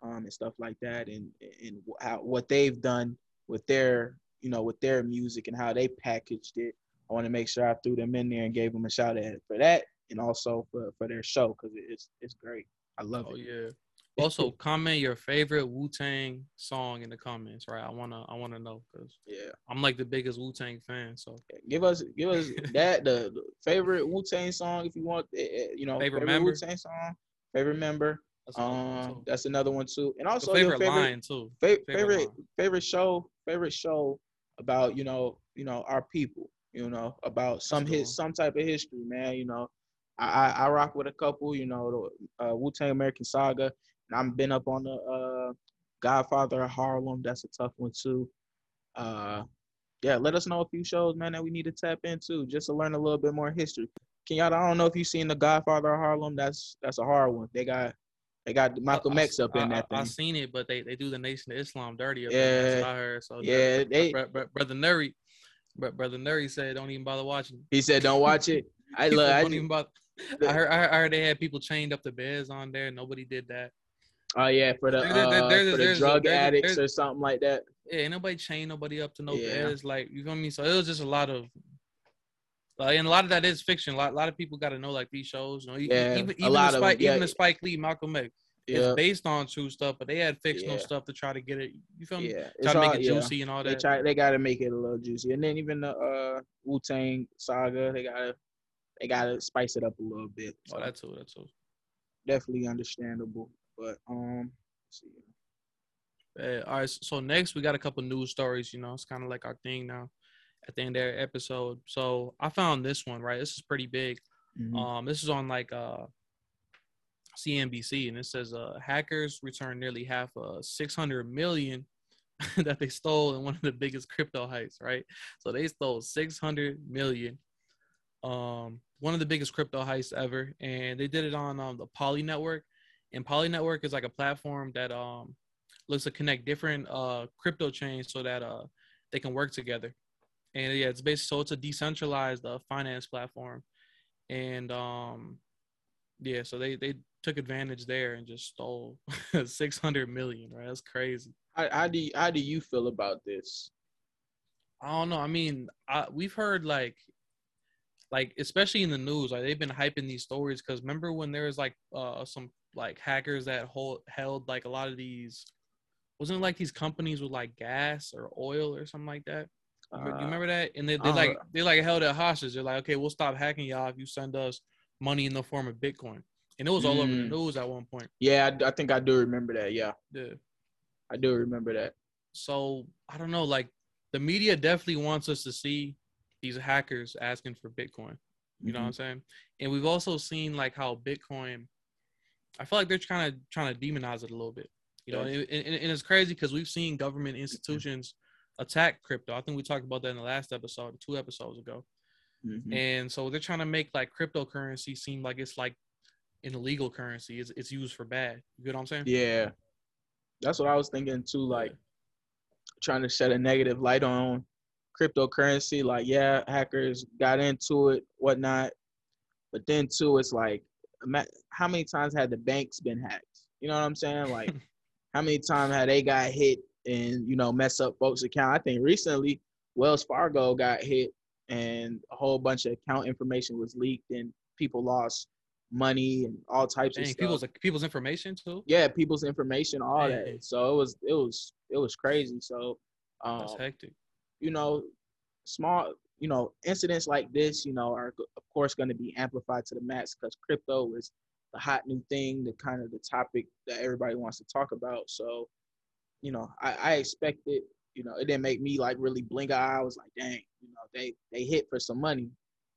um, 0.03 0.25
and 0.25 0.33
stuff 0.33 0.55
like 0.59 0.77
that, 0.83 1.09
and 1.09 1.31
and 1.65 1.79
how 2.01 2.19
what 2.19 2.49
they've 2.49 2.81
done 2.81 3.17
with 3.49 3.67
their, 3.67 4.17
you 4.41 4.51
know, 4.51 4.63
with 4.63 4.79
their 4.81 5.03
music 5.03 5.49
and 5.49 5.57
how 5.57 5.73
they 5.73 5.89
packaged 5.89 6.53
it. 6.57 6.75
I 7.09 7.15
want 7.15 7.25
to 7.25 7.31
make 7.31 7.49
sure 7.49 7.69
I 7.69 7.75
threw 7.75 7.95
them 7.95 8.17
in 8.17 8.29
there 8.29 8.45
and 8.45 8.53
gave 8.53 8.73
them 8.73 8.85
a 8.85 8.91
shout 8.91 9.17
out 9.17 9.35
for 9.47 9.59
that, 9.59 9.85
and 10.11 10.21
also 10.21 10.67
for 10.73 10.91
for 10.99 11.07
their 11.07 11.23
show 11.23 11.49
because 11.49 11.77
it's 11.77 12.09
it's 12.21 12.35
great. 12.35 12.67
I 12.99 13.03
love 13.03 13.27
oh, 13.29 13.35
it. 13.35 13.47
yeah. 13.47 13.71
Also, 14.19 14.51
comment 14.51 14.99
your 14.99 15.15
favorite 15.15 15.67
Wu 15.67 15.91
Tang 15.91 16.43
song 16.57 17.03
in 17.03 17.11
the 17.11 17.19
comments, 17.19 17.67
right? 17.69 17.85
I 17.85 17.91
wanna, 17.91 18.25
I 18.29 18.35
wanna 18.35 18.59
know 18.59 18.83
because 18.91 19.19
yeah, 19.27 19.51
I'm 19.69 19.83
like 19.83 19.99
the 19.99 20.07
biggest 20.07 20.41
Wu 20.41 20.53
Tang 20.53 20.81
fan. 20.81 21.19
So 21.19 21.37
give 21.69 21.85
us, 21.85 22.03
give 22.17 22.31
us 22.31 22.49
that 22.73 23.05
the, 23.05 23.31
the 23.35 23.43
favorite 23.63 24.09
Wu 24.09 24.23
Tang 24.23 24.51
song 24.53 24.87
if 24.87 24.97
you 24.97 25.05
want. 25.05 25.27
Eh, 25.37 25.43
eh, 25.43 25.67
you 25.77 25.85
know, 25.85 26.01
favorite, 26.01 26.27
favorite 26.27 26.45
Wu 26.45 26.55
Tang 26.55 26.77
song, 26.79 27.15
favorite 27.55 27.79
member. 27.79 28.23
That's 28.47 28.59
um, 28.59 29.23
that's 29.27 29.45
another 29.45 29.71
one 29.71 29.87
too. 29.87 30.15
And 30.19 30.27
also 30.27 30.53
the 30.53 30.61
favorite, 30.61 30.79
favorite 30.79 30.97
line 30.97 31.21
too. 31.21 31.51
Fa- 31.61 31.79
favorite 31.87 31.87
favorite, 31.93 32.31
favorite 32.57 32.85
show, 32.85 33.29
favorite 33.47 33.73
show 33.73 34.19
about 34.59 34.97
you 34.97 35.05
know 35.05 35.37
you 35.57 35.65
know 35.65 35.85
our 35.89 36.03
people 36.11 36.49
you 36.77 36.91
know, 36.91 37.17
about 37.23 37.63
some 37.63 37.87
his 37.87 38.15
some 38.15 38.35
type 38.35 38.55
of 38.55 38.63
history, 38.63 39.03
man. 39.07 39.35
You 39.35 39.47
know, 39.47 39.69
I 40.19 40.27
I, 40.27 40.51
I 40.67 40.69
rock 40.71 40.95
with 40.95 41.07
a 41.07 41.13
couple, 41.13 41.55
you 41.55 41.67
know, 41.67 42.11
the 42.39 42.47
uh, 42.51 42.55
Wu 42.55 42.71
Tang 42.71 42.91
American 42.91 43.25
Saga, 43.25 43.73
and 44.11 44.19
I've 44.19 44.37
been 44.37 44.53
up 44.53 44.67
on 44.69 44.85
the 44.85 44.93
uh, 44.95 45.53
Godfather 46.01 46.63
of 46.63 46.71
Harlem. 46.71 47.23
That's 47.23 47.45
a 47.45 47.49
tough 47.49 47.73
one 47.77 47.93
too. 47.95 48.29
Uh, 48.95 49.43
yeah, 50.03 50.17
let 50.17 50.35
us 50.35 50.47
know 50.47 50.61
a 50.61 50.69
few 50.69 50.85
shows, 50.85 51.17
man, 51.17 51.33
that 51.33 51.43
we 51.43 51.51
need 51.51 51.65
to 51.65 51.73
tap 51.73 51.99
into 52.05 52.47
just 52.47 52.67
to 52.67 52.73
learn 52.73 52.95
a 52.95 52.99
little 52.99 53.19
bit 53.19 53.35
more 53.35 53.51
history. 53.51 53.89
Kenyatta, 54.31 54.53
I 54.53 54.69
don't 54.69 54.79
know 54.79 54.87
if 54.87 54.97
you've 54.97 55.07
seen 55.07 55.29
the 55.29 55.35
Godfather 55.35 55.93
of 55.95 56.01
Harlem. 56.01 56.35
That's 56.37 56.77
that's 56.83 56.99
a 56.99 57.05
hard 57.05 57.33
one. 57.35 57.49
They 57.55 57.65
got 57.65 57.95
they 58.45 58.53
got 58.53 58.81
Malcolm 58.81 59.19
I- 59.19 59.23
X 59.23 59.39
up 59.41 59.57
in 59.57 59.69
that 59.71 59.87
I, 59.91 59.95
I 59.97 59.99
thing. 59.99 60.07
seen 60.07 60.37
it, 60.37 60.53
but 60.53 60.69
they, 60.69 60.83
they 60.83 60.97
do 60.97 61.11
the 61.11 61.19
Nation 61.19 61.53
of 61.53 61.59
Islam 61.59 61.97
dirty. 61.97 62.27
Up 62.27 62.33
there. 62.33 62.63
That's 62.63 62.75
Yeah. 62.75 62.81
what 62.81 62.89
I 62.91 62.97
heard. 62.97 63.25
So 63.25 63.41
Yeah, 63.43 63.85
they- 63.85 64.13
br- 64.13 64.27
br- 64.33 64.45
brother 64.53 64.75
Nuri, 64.75 65.15
br- 65.77 65.89
brother 65.91 66.19
Nuri 66.19 66.49
said 66.51 66.75
don't 66.77 66.91
even 66.91 67.05
bother 67.05 67.25
watching. 67.25 67.61
He 67.71 67.81
said, 67.83 68.03
"Don't 68.03 68.21
watch 68.21 68.49
it." 68.49 68.67
I 68.97 69.09
He 69.09 69.17
look. 69.17 69.27
said, 69.27 69.37
I, 69.37 69.43
don't 69.43 69.55
even 69.55 69.69
bother. 69.69 69.89
I 70.47 70.53
heard, 70.53 70.69
I 70.69 70.87
heard 70.99 71.13
they 71.13 71.25
had 71.27 71.39
people 71.39 71.61
chained 71.61 71.93
up 71.93 72.03
to 72.03 72.13
beds 72.13 72.51
on 72.51 72.73
there. 72.73 72.91
Nobody 72.91 73.25
did 73.25 73.49
that. 73.49 73.71
oh 74.37 74.47
yeah, 74.49 74.73
for 74.81 74.91
the 74.91 75.01
There- 75.01 75.13
there- 75.13 75.43
uh, 75.45 75.71
for 75.71 75.77
the 75.77 75.95
drug 75.97 76.27
a- 76.27 76.31
addicts 76.35 76.79
or 76.79 76.89
something 76.89 77.21
like 77.21 77.41
that. 77.41 77.63
Yeah, 77.91 78.01
ain't 78.01 78.11
nobody 78.13 78.37
chained 78.37 78.69
nobody 78.71 79.01
up 79.01 79.15
to 79.17 79.23
no 79.23 79.35
Yeah. 79.35 79.65
beds. 79.69 79.85
Like 79.85 80.09
you 80.11 80.25
feel 80.25 80.35
me? 80.35 80.51
So 80.51 80.65
it 80.65 80.75
was 80.75 80.87
just 80.87 81.01
a 81.03 81.07
lot 81.07 81.31
of. 81.31 81.47
Like, 82.79 82.99
and 82.99 83.07
a 83.07 83.11
lot 83.11 83.25
of 83.25 83.31
that 83.31 83.45
is 83.47 83.63
fiction. 83.63 83.95
A 83.95 83.97
lot, 83.97 84.13
a 84.13 84.15
lot 84.15 84.29
of 84.29 84.37
people 84.37 84.59
got 84.59 84.69
to 84.71 84.79
know 84.79 84.91
like 84.93 85.09
these 85.11 85.27
shows. 85.27 85.65
You 85.65 85.73
know, 85.73 85.79
Yeah, 85.79 86.19
even 86.19 86.31
a 86.31 86.35
even 86.35 86.53
lot 86.53 86.73
the 86.73 86.79
of 86.79 86.83
Spike, 86.83 86.99
them, 86.99 87.05
yeah. 87.05 87.11
even 87.13 87.21
the 87.21 87.29
Spike 87.29 87.59
Lee, 87.63 87.77
Malcolm 87.77 88.17
X. 88.17 88.31
Yeah, 88.67 88.79
It's 88.79 88.95
based 88.97 89.27
on 89.27 89.47
true 89.47 89.71
stuff, 89.71 89.97
but 89.99 90.09
they 90.09 90.19
had 90.19 90.39
fictional 90.43 90.75
Yeah. 90.77 90.83
stuff 90.83 91.05
to 91.05 91.13
try 91.13 91.33
to 91.33 91.41
get 91.41 91.59
it. 91.59 91.71
You 91.99 92.05
feel 92.05 92.21
me? 92.21 92.33
yeah. 92.35 92.51
Try 92.63 92.73
to 92.75 92.81
make 92.81 92.89
all- 92.91 92.97
it 92.97 93.03
juicy 93.03 93.41
and 93.43 93.51
all 93.51 93.63
They 93.63 93.71
that. 93.71 93.81
try. 93.81 94.03
They 94.03 94.15
got 94.15 94.31
to 94.33 94.39
make 94.41 94.61
it 94.61 94.73
a 94.73 94.77
little 94.77 94.99
juicy, 94.99 95.31
and 95.33 95.43
then 95.43 95.57
even 95.57 95.81
the 95.81 95.97
uh, 95.97 96.41
Wu 96.65 96.81
Tang 96.81 97.27
saga, 97.39 97.93
they 97.93 98.03
gotta 98.03 98.35
they 99.01 99.09
gotta 99.09 99.41
spice 99.41 99.77
it 99.77 99.85
up 99.85 99.99
a 99.99 100.03
little 100.03 100.29
bit. 100.29 100.55
So 100.67 100.77
oh, 100.77 100.81
that's 100.81 101.01
too. 101.01 101.15
That's 101.17 101.35
too. 101.35 101.47
definitely 102.27 102.67
understandable. 102.67 103.51
But 103.77 103.99
um, 104.09 104.51
see. 104.91 105.09
Uh, 106.39 106.61
all 106.67 106.81
right, 106.81 106.91
so 106.91 107.21
next 107.21 107.55
we 107.55 107.63
got 107.63 107.75
a 107.75 107.79
couple 107.79 108.03
news 108.03 108.31
stories. 108.31 108.73
You 108.73 108.81
know, 108.81 108.95
it's 108.95 109.05
kind 109.05 109.23
of 109.23 109.29
like 109.29 109.45
our 109.45 109.57
thing 109.63 109.87
now. 109.87 110.11
At 110.69 110.75
the 110.75 110.83
end 110.83 110.97
of 110.97 111.15
the 111.15 111.21
episode, 111.21 111.79
so 111.87 112.35
I 112.41 112.49
found 112.49 112.85
this 112.85 113.07
one. 113.07 113.23
Right, 113.23 113.39
this 113.39 113.53
is 113.53 113.63
pretty 113.63 113.87
big. 113.87 114.19
Mhm. 114.61 114.77
Um, 114.77 115.05
this 115.05 115.23
is 115.23 115.31
on 115.31 115.47
like 115.47 115.73
uh 115.73 116.07
CNBC, 117.39 118.09
and 118.09 118.19
it 118.19 118.27
says 118.27 118.53
uh 118.53 118.79
hackers 118.85 119.41
returned 119.43 119.79
nearly 119.79 120.03
half 120.03 120.35
a 120.37 120.63
six 120.63 120.97
hundred 120.97 121.31
million 121.31 121.87
that 122.57 122.81
they 122.81 122.89
stole 122.89 123.37
in 123.37 123.45
one 123.45 123.55
of 123.55 123.63
the 123.63 123.71
biggest 123.71 124.09
crypto 124.09 124.49
heists. 124.49 124.83
Right, 124.83 125.05
so 125.39 125.53
they 125.53 125.69
stole 125.69 126.01
six 126.01 126.39
hundred 126.39 126.81
million. 126.89 127.39
Um, 128.25 128.81
one 128.99 129.15
of 129.15 129.21
the 129.21 129.27
biggest 129.27 129.53
crypto 129.53 129.83
heists 129.85 130.13
ever, 130.13 130.55
and 130.61 130.99
they 130.99 131.09
did 131.09 131.25
it 131.25 131.35
on 131.35 131.61
um 131.61 131.77
the 131.77 131.87
Poly 131.87 132.23
Network. 132.23 132.65
And 133.13 133.25
Poly 133.25 133.49
Network 133.49 133.85
is 133.85 133.93
like 133.93 134.05
a 134.05 134.09
platform 134.09 134.73
that 134.75 134.93
um 134.93 135.35
looks 135.89 136.05
to 136.05 136.11
connect 136.11 136.45
different 136.45 136.89
uh 136.89 137.27
crypto 137.39 137.71
chains 137.71 138.13
so 138.13 138.23
that 138.23 138.43
uh 138.43 138.65
they 139.13 139.21
can 139.21 139.35
work 139.35 139.53
together. 139.53 139.95
And 140.55 140.73
yeah, 140.77 140.87
it's 140.87 141.03
based 141.03 141.29
so 141.29 141.41
it's 141.41 141.53
a 141.53 141.57
decentralized 141.57 142.45
uh, 142.45 142.59
finance 142.69 143.07
platform. 143.07 143.63
And 144.29 144.73
um 144.73 145.39
yeah, 146.21 146.43
so 146.43 146.59
they 146.59 146.77
they 146.77 146.95
took 147.23 147.39
advantage 147.39 147.87
there 147.87 148.15
and 148.15 148.27
just 148.27 148.47
stole 148.47 148.97
600 149.45 150.09
million, 150.09 150.51
right? 150.53 150.69
That's 150.69 150.81
crazy. 150.81 151.35
How, 151.55 151.69
how 151.73 151.89
do 151.89 151.99
you, 151.99 152.11
how 152.15 152.31
do 152.31 152.41
you 152.41 152.61
feel 152.61 152.87
about 152.87 153.21
this? 153.27 153.73
I 154.81 154.91
don't 154.91 155.09
know. 155.09 155.19
I 155.19 155.27
mean, 155.27 155.69
I, 155.89 156.07
we've 156.11 156.33
heard 156.33 156.65
like, 156.65 156.97
like 158.11 158.33
especially 158.39 158.83
in 158.83 158.91
the 158.91 158.99
news, 158.99 159.33
like 159.33 159.43
they've 159.43 159.59
been 159.59 159.69
hyping 159.71 160.07
these 160.09 160.23
stories 160.23 160.63
because 160.63 160.81
remember 160.81 161.13
when 161.13 161.33
there 161.33 161.47
was 161.47 161.59
like 161.59 161.75
uh 161.95 162.25
some 162.25 162.51
like 162.75 162.99
hackers 162.99 163.45
that 163.47 163.67
hold 163.67 164.01
held 164.09 164.47
like 164.49 164.65
a 164.65 164.69
lot 164.69 164.89
of 164.89 164.97
these, 164.97 165.45
wasn't 166.21 166.39
it 166.39 166.43
like 166.43 166.57
these 166.57 166.73
companies 166.73 167.21
with 167.21 167.33
like 167.33 167.57
gas 167.57 168.13
or 168.15 168.31
oil 168.39 168.75
or 168.75 168.87
something 168.87 169.07
like 169.07 169.25
that? 169.25 169.49
Uh, 169.93 170.05
you 170.05 170.25
remember 170.25 170.47
that? 170.47 170.71
And 170.77 170.89
they, 170.89 170.97
they 170.97 171.11
uh, 171.11 171.15
like 171.15 171.37
they 171.53 171.63
like 171.63 171.83
held 171.83 172.03
it 172.03 172.15
hostage. 172.15 172.55
They're 172.55 172.63
like, 172.63 172.79
okay, 172.79 172.97
we'll 172.97 173.11
stop 173.11 173.37
hacking 173.37 173.67
y'all 173.67 173.89
if 173.89 173.99
you 173.99 174.07
send 174.07 174.37
us 174.37 174.61
money 175.01 175.27
in 175.27 175.35
the 175.35 175.43
form 175.43 175.69
of 175.69 175.77
Bitcoin. 175.77 176.23
And 176.59 176.67
it 176.67 176.71
was 176.71 176.85
all 176.85 177.01
over 177.01 177.15
the 177.15 177.23
Mm. 177.23 177.31
news 177.31 177.57
at 177.57 177.69
one 177.69 177.85
point. 177.85 178.09
Yeah, 178.19 178.51
I, 178.61 178.69
I 178.69 178.71
think 178.71 178.91
I 178.91 178.99
do 178.99 179.19
remember 179.19 179.53
that. 179.55 179.73
Yeah, 179.73 179.93
Yeah. 180.13 180.35
I 181.13 181.17
do 181.17 181.35
remember 181.35 181.75
that. 181.75 181.95
So 182.33 182.87
I 183.09 183.19
don't 183.19 183.31
know, 183.31 183.45
like 183.45 183.69
the 184.13 184.21
media 184.21 184.57
definitely 184.57 184.97
wants 185.03 185.29
us 185.29 185.43
to 185.45 185.53
see 185.53 185.97
these 186.43 186.57
hackers 186.57 187.17
asking 187.21 187.55
for 187.57 187.71
Bitcoin. 187.71 188.17
You 188.63 188.73
know 188.73 188.81
what 188.81 188.87
I'm 188.87 188.93
Mm-hmm. 188.93 188.97
saying? 189.03 189.23
And 189.61 189.71
we've 189.73 189.85
also 189.87 190.17
seen 190.17 190.55
like 190.57 190.75
how 190.75 191.01
Bitcoin. 191.05 191.67
I 192.59 192.65
feel 192.65 192.79
like 192.79 192.89
they're 192.89 192.99
kind 192.99 193.33
of 193.35 193.39
trying 193.51 193.75
to 193.75 193.79
demonize 193.81 194.23
it 194.25 194.31
a 194.31 194.35
little 194.37 194.53
bit. 194.53 194.71
You 195.05 195.13
know, 195.13 195.25
Yes. 195.25 195.47
and, 195.51 195.67
and, 195.67 195.75
and 195.77 195.93
it's 195.93 196.03
crazy 196.03 196.33
because 196.35 196.53
we've 196.53 196.69
seen 196.69 196.97
government 196.97 197.37
institutions 197.37 198.15
attack 198.59 199.03
crypto. 199.03 199.35
I 199.35 199.43
think 199.43 199.57
we 199.57 199.63
talked 199.63 199.85
about 199.85 200.03
that 200.03 200.09
in 200.09 200.17
the 200.17 200.23
last 200.23 200.53
episode, 200.53 200.99
two 201.01 201.19
episodes 201.19 201.59
ago. 201.59 201.85
Mhm. 202.47 202.75
And 202.75 203.13
so 203.13 203.29
they're 203.29 203.41
trying 203.41 203.59
to 203.59 203.67
make 203.67 203.91
like 203.93 204.11
cryptocurrency 204.19 204.97
seem 204.97 205.23
like 205.23 205.39
it's 205.39 205.59
like 205.59 205.75
an 206.45 206.55
illegal 206.55 206.91
currency. 206.91 207.41
It's, 207.41 207.51
it's 207.57 207.71
used 207.71 207.95
for 207.95 208.05
bad. 208.05 208.41
You 208.57 208.65
get 208.65 208.75
what 208.75 208.81
I'm 208.81 208.87
saying? 208.87 209.05
Yeah, 209.07 209.51
that's 210.41 210.59
what 210.59 210.69
I 210.69 210.77
was 210.77 210.89
thinking 210.89 211.23
too. 211.25 211.41
Like 211.47 211.73
trying 212.83 213.03
to 213.03 213.09
shed 213.09 213.33
a 213.33 213.39
negative 213.39 213.81
light 213.83 214.03
on 214.03 214.45
cryptocurrency. 215.01 215.85
Like, 215.85 216.07
yeah, 216.07 216.43
hackers 216.49 217.07
got 217.19 217.41
into 217.41 217.91
it, 217.91 218.05
whatnot, 218.19 218.73
but 219.53 219.67
then 219.67 219.89
too, 219.89 220.19
it's 220.19 220.33
like, 220.33 220.63
how 221.51 221.69
many 221.69 221.85
times 221.85 222.15
had 222.15 222.31
the 222.31 222.37
banks 222.37 222.81
been 222.81 223.01
hacked? 223.01 223.25
You 223.61 223.69
know 223.69 223.75
what 223.75 223.85
I'm 223.85 223.95
saying? 223.95 224.31
Like, 224.31 224.55
how 225.15 225.23
many 225.23 225.39
times 225.39 225.75
had 225.75 225.89
they 225.89 226.03
got 226.03 226.31
hit 226.31 226.59
and 226.87 227.29
you 227.29 227.37
know 227.37 227.53
mess 227.53 227.81
up 227.81 227.97
folks' 227.99 228.23
account? 228.23 228.55
I 228.55 228.59
think 228.59 228.81
recently 228.83 229.41
Wells 229.75 230.05
Fargo 230.05 230.55
got 230.55 230.83
hit 230.83 231.11
and 231.49 232.01
a 232.13 232.17
whole 232.17 232.39
bunch 232.39 232.67
of 232.67 232.73
account 232.73 233.07
information 233.07 233.59
was 233.59 233.75
leaked 233.77 234.11
and 234.11 234.33
people 234.59 234.83
lost 234.83 235.29
money 235.73 236.25
and 236.25 236.37
all 236.49 236.67
types 236.67 236.97
of 236.99 237.07
stuff 237.07 237.19
people's 237.19 237.45
people's 237.61 237.83
information 237.83 238.35
too. 238.35 238.63
yeah, 238.67 238.89
people's 238.89 239.25
information, 239.25 239.83
all 239.83 240.09
Dang. 240.09 240.25
that. 240.25 240.45
So 240.45 240.75
it 240.75 240.77
was 240.77 240.97
it 241.03 241.15
was 241.15 241.53
it 241.71 241.79
was 241.79 241.97
crazy. 241.97 242.41
So 242.41 242.79
um, 243.25 243.41
That's 243.41 243.57
hectic. 243.57 243.93
You 244.41 244.51
know, 244.51 244.83
small 245.45 245.93
you 246.19 246.29
know 246.29 246.53
incidents 246.65 247.07
like 247.07 247.33
this, 247.33 247.65
you 247.65 247.75
know, 247.75 247.95
are 247.95 248.15
of 248.37 248.43
course 248.53 248.75
going 248.75 248.89
to 248.89 248.95
be 248.95 249.15
amplified 249.17 249.67
to 249.67 249.75
the 249.75 249.81
max 249.83 250.15
because 250.15 250.37
crypto 250.45 250.95
is 250.97 251.13
the 251.53 251.61
hot 251.61 251.83
new 251.87 252.03
thing, 252.11 252.45
the 252.45 252.53
kind 252.55 252.83
of 252.83 252.91
the 252.91 252.99
topic 252.99 253.47
that 253.67 253.81
everybody 253.81 254.15
wants 254.15 254.39
to 254.39 254.45
talk 254.45 254.73
about. 254.73 255.05
So 255.09 255.49
you 256.23 256.33
know, 256.33 256.51
I, 256.61 256.75
I 256.83 256.95
expected. 256.95 257.63
You 257.95 258.05
know, 258.05 258.17
it 258.21 258.27
didn't 258.27 258.43
make 258.43 258.61
me 258.61 258.79
like 258.79 258.97
really 258.99 259.23
blink 259.23 259.51
an 259.51 259.57
eye. 259.57 259.79
I 259.79 259.83
was 259.83 259.97
like, 259.97 260.11
dang, 260.19 260.43
you 260.61 260.69
know, 260.69 260.83
they 260.95 261.15
they 261.33 261.45
hit 261.45 261.67
for 261.71 261.81
some 261.81 262.01
money. 262.01 262.29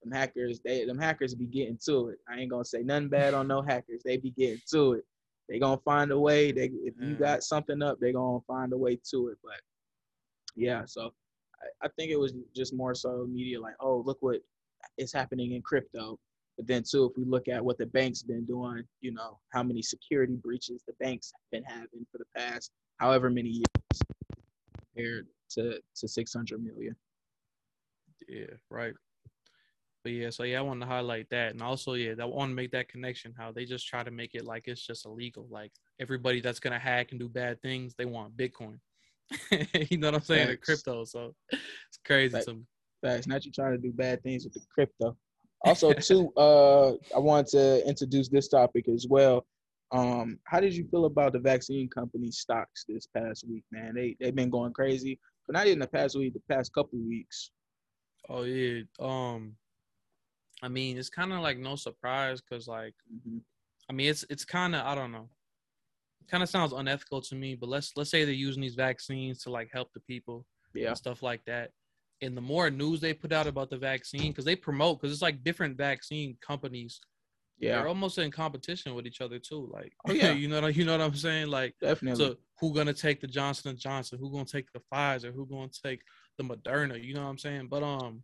Them 0.01 0.13
hackers, 0.13 0.61
they 0.63 0.85
them 0.85 0.97
hackers 0.97 1.35
be 1.35 1.45
getting 1.45 1.77
to 1.85 2.09
it. 2.09 2.19
I 2.29 2.39
ain't 2.39 2.51
gonna 2.51 2.63
say 2.63 2.83
nothing 2.83 3.09
bad 3.09 3.33
on 3.33 3.47
no 3.47 3.61
hackers. 3.67 4.01
They 4.05 4.17
be 4.17 4.31
getting 4.31 4.61
to 4.71 4.93
it. 4.93 5.03
They 5.49 5.59
gonna 5.59 5.81
find 5.83 6.11
a 6.11 6.19
way. 6.19 6.51
They 6.51 6.69
if 6.83 6.93
you 7.01 7.15
got 7.15 7.43
something 7.43 7.81
up, 7.81 7.99
they 7.99 8.13
gonna 8.13 8.39
find 8.47 8.71
a 8.71 8.77
way 8.77 8.99
to 9.11 9.29
it. 9.29 9.37
But 9.43 9.59
yeah, 10.55 10.83
so 10.85 11.11
I, 11.81 11.87
think 11.97 12.11
it 12.11 12.19
was 12.19 12.33
just 12.55 12.73
more 12.73 12.95
so 12.95 13.25
media 13.29 13.59
like, 13.59 13.75
oh, 13.79 14.03
look 14.05 14.17
what 14.21 14.37
is 14.97 15.11
happening 15.11 15.53
in 15.53 15.61
crypto. 15.61 16.17
But 16.57 16.67
then 16.67 16.83
too, 16.83 17.05
if 17.05 17.17
we 17.17 17.23
look 17.23 17.47
at 17.47 17.63
what 17.63 17.77
the 17.77 17.85
banks 17.85 18.21
been 18.21 18.45
doing, 18.45 18.83
you 19.01 19.13
know, 19.13 19.39
how 19.49 19.63
many 19.63 19.81
security 19.81 20.35
breaches 20.35 20.83
the 20.87 20.93
banks 20.99 21.31
have 21.33 21.51
been 21.51 21.63
having 21.63 22.05
for 22.11 22.17
the 22.17 22.25
past 22.35 22.71
however 22.99 23.29
many 23.29 23.49
years 23.49 24.01
compared 24.93 25.27
to 25.51 25.79
to 25.95 26.07
600 26.07 26.63
million. 26.63 26.95
Yeah, 28.27 28.55
right. 28.69 28.93
But 30.03 30.13
yeah, 30.13 30.29
so 30.29 30.43
yeah, 30.43 30.59
I 30.59 30.61
wanted 30.61 30.81
to 30.81 30.91
highlight 30.91 31.29
that, 31.31 31.51
and 31.51 31.61
also 31.61 31.93
yeah, 31.93 32.13
I 32.19 32.25
want 32.25 32.51
to 32.51 32.55
make 32.55 32.71
that 32.71 32.87
connection. 32.87 33.33
How 33.37 33.51
they 33.51 33.65
just 33.65 33.87
try 33.87 34.03
to 34.03 34.11
make 34.11 34.35
it 34.35 34.45
like 34.45 34.67
it's 34.67 34.85
just 34.85 35.05
illegal. 35.05 35.47
Like 35.49 35.71
everybody 35.99 36.39
that's 36.39 36.59
gonna 36.59 36.79
hack 36.79 37.11
and 37.11 37.19
do 37.19 37.27
bad 37.27 37.61
things, 37.61 37.95
they 37.95 38.05
want 38.05 38.37
Bitcoin. 38.37 38.79
you 39.89 39.97
know 39.97 40.07
what 40.07 40.15
I'm 40.15 40.21
saying? 40.21 40.47
The 40.47 40.57
crypto. 40.57 41.05
So 41.05 41.35
it's 41.51 41.99
crazy 42.05 42.33
Facts. 42.33 42.45
to 42.45 42.53
me. 42.55 42.61
Facts. 43.03 43.27
Not 43.27 43.45
you 43.45 43.51
trying 43.51 43.71
to 43.73 43.77
do 43.77 43.91
bad 43.91 44.21
things 44.23 44.43
with 44.43 44.53
the 44.53 44.61
crypto. 44.73 45.15
Also, 45.65 45.93
too, 45.93 46.31
uh, 46.37 46.91
I 47.15 47.19
want 47.19 47.47
to 47.49 47.87
introduce 47.87 48.29
this 48.29 48.47
topic 48.47 48.87
as 48.89 49.07
well. 49.09 49.45
Um, 49.91 50.37
how 50.45 50.59
did 50.59 50.73
you 50.73 50.87
feel 50.89 51.05
about 51.05 51.33
the 51.33 51.39
vaccine 51.39 51.89
company 51.89 52.31
stocks 52.31 52.85
this 52.87 53.07
past 53.07 53.45
week, 53.49 53.63
man? 53.71 53.93
They 53.95 54.15
they've 54.19 54.35
been 54.35 54.51
going 54.51 54.73
crazy, 54.73 55.19
but 55.47 55.53
not 55.53 55.65
even 55.67 55.79
the 55.79 55.87
past 55.87 56.15
week, 56.15 56.33
the 56.33 56.53
past 56.53 56.73
couple 56.73 56.99
weeks. 56.99 57.51
Oh 58.29 58.43
yeah. 58.43 58.81
Um, 58.99 59.55
I 60.61 60.67
mean, 60.67 60.97
it's 60.97 61.09
kind 61.09 61.33
of 61.33 61.39
like 61.39 61.57
no 61.57 61.75
surprise 61.75 62.39
because 62.41 62.67
like 62.67 62.93
Mhm. 63.11 63.41
I 63.89 63.93
mean, 63.93 64.09
it's 64.11 64.23
it's 64.29 64.45
kind 64.45 64.75
of 64.75 64.85
I 64.85 64.93
don't 64.93 65.11
know. 65.11 65.29
Kind 66.29 66.43
of 66.43 66.49
sounds 66.49 66.73
unethical 66.73 67.21
to 67.21 67.35
me, 67.35 67.55
but 67.55 67.69
let's 67.69 67.91
let's 67.95 68.11
say 68.11 68.23
they're 68.23 68.33
using 68.33 68.61
these 68.61 68.75
vaccines 68.75 69.41
to 69.43 69.49
like 69.51 69.69
help 69.73 69.91
the 69.93 69.99
people 70.01 70.45
Yeah, 70.73 70.89
and 70.89 70.97
stuff 70.97 71.23
like 71.23 71.43
that. 71.45 71.71
and 72.21 72.35
the 72.37 72.41
more 72.41 72.69
news 72.69 72.99
they 73.01 73.13
put 73.13 73.31
out 73.31 73.47
about 73.47 73.69
the 73.69 73.77
vaccine, 73.77 74.31
because 74.31 74.45
they 74.45 74.55
promote, 74.55 74.99
because 74.99 75.11
it's 75.13 75.21
like 75.21 75.43
different 75.43 75.77
vaccine 75.77 76.37
companies. 76.41 76.99
Yeah, 77.57 77.75
They're 77.77 77.87
almost 77.89 78.17
in 78.17 78.31
competition 78.31 78.93
with 78.95 79.05
each 79.05 79.19
other 79.21 79.37
too. 79.39 79.69
Like, 79.73 79.91
Oh, 80.07 80.13
yeah. 80.13 80.31
you 80.41 80.47
know, 80.47 80.61
what- 80.61 80.75
you 80.77 80.85
know 80.85 80.97
what 80.97 81.01
I'm 81.07 81.15
saying? 81.15 81.47
Like, 81.47 81.75
definitely. 81.81 82.23
so 82.25 82.35
who 82.59 82.73
gonna 82.73 82.93
take 82.93 83.19
the 83.21 83.27
Johnson 83.27 83.71
and 83.71 83.79
Johnson? 83.79 84.17
Who 84.19 84.31
gonna 84.31 84.45
take 84.45 84.71
the 84.73 84.81
Pfizer? 84.93 85.33
Who 85.33 85.45
gonna 85.45 85.69
take 85.83 86.01
the 86.37 86.43
Moderna? 86.45 87.03
You 87.03 87.13
know 87.15 87.23
what 87.23 87.29
I'm 87.31 87.37
saying? 87.37 87.67
But 87.69 87.83
um, 87.83 88.23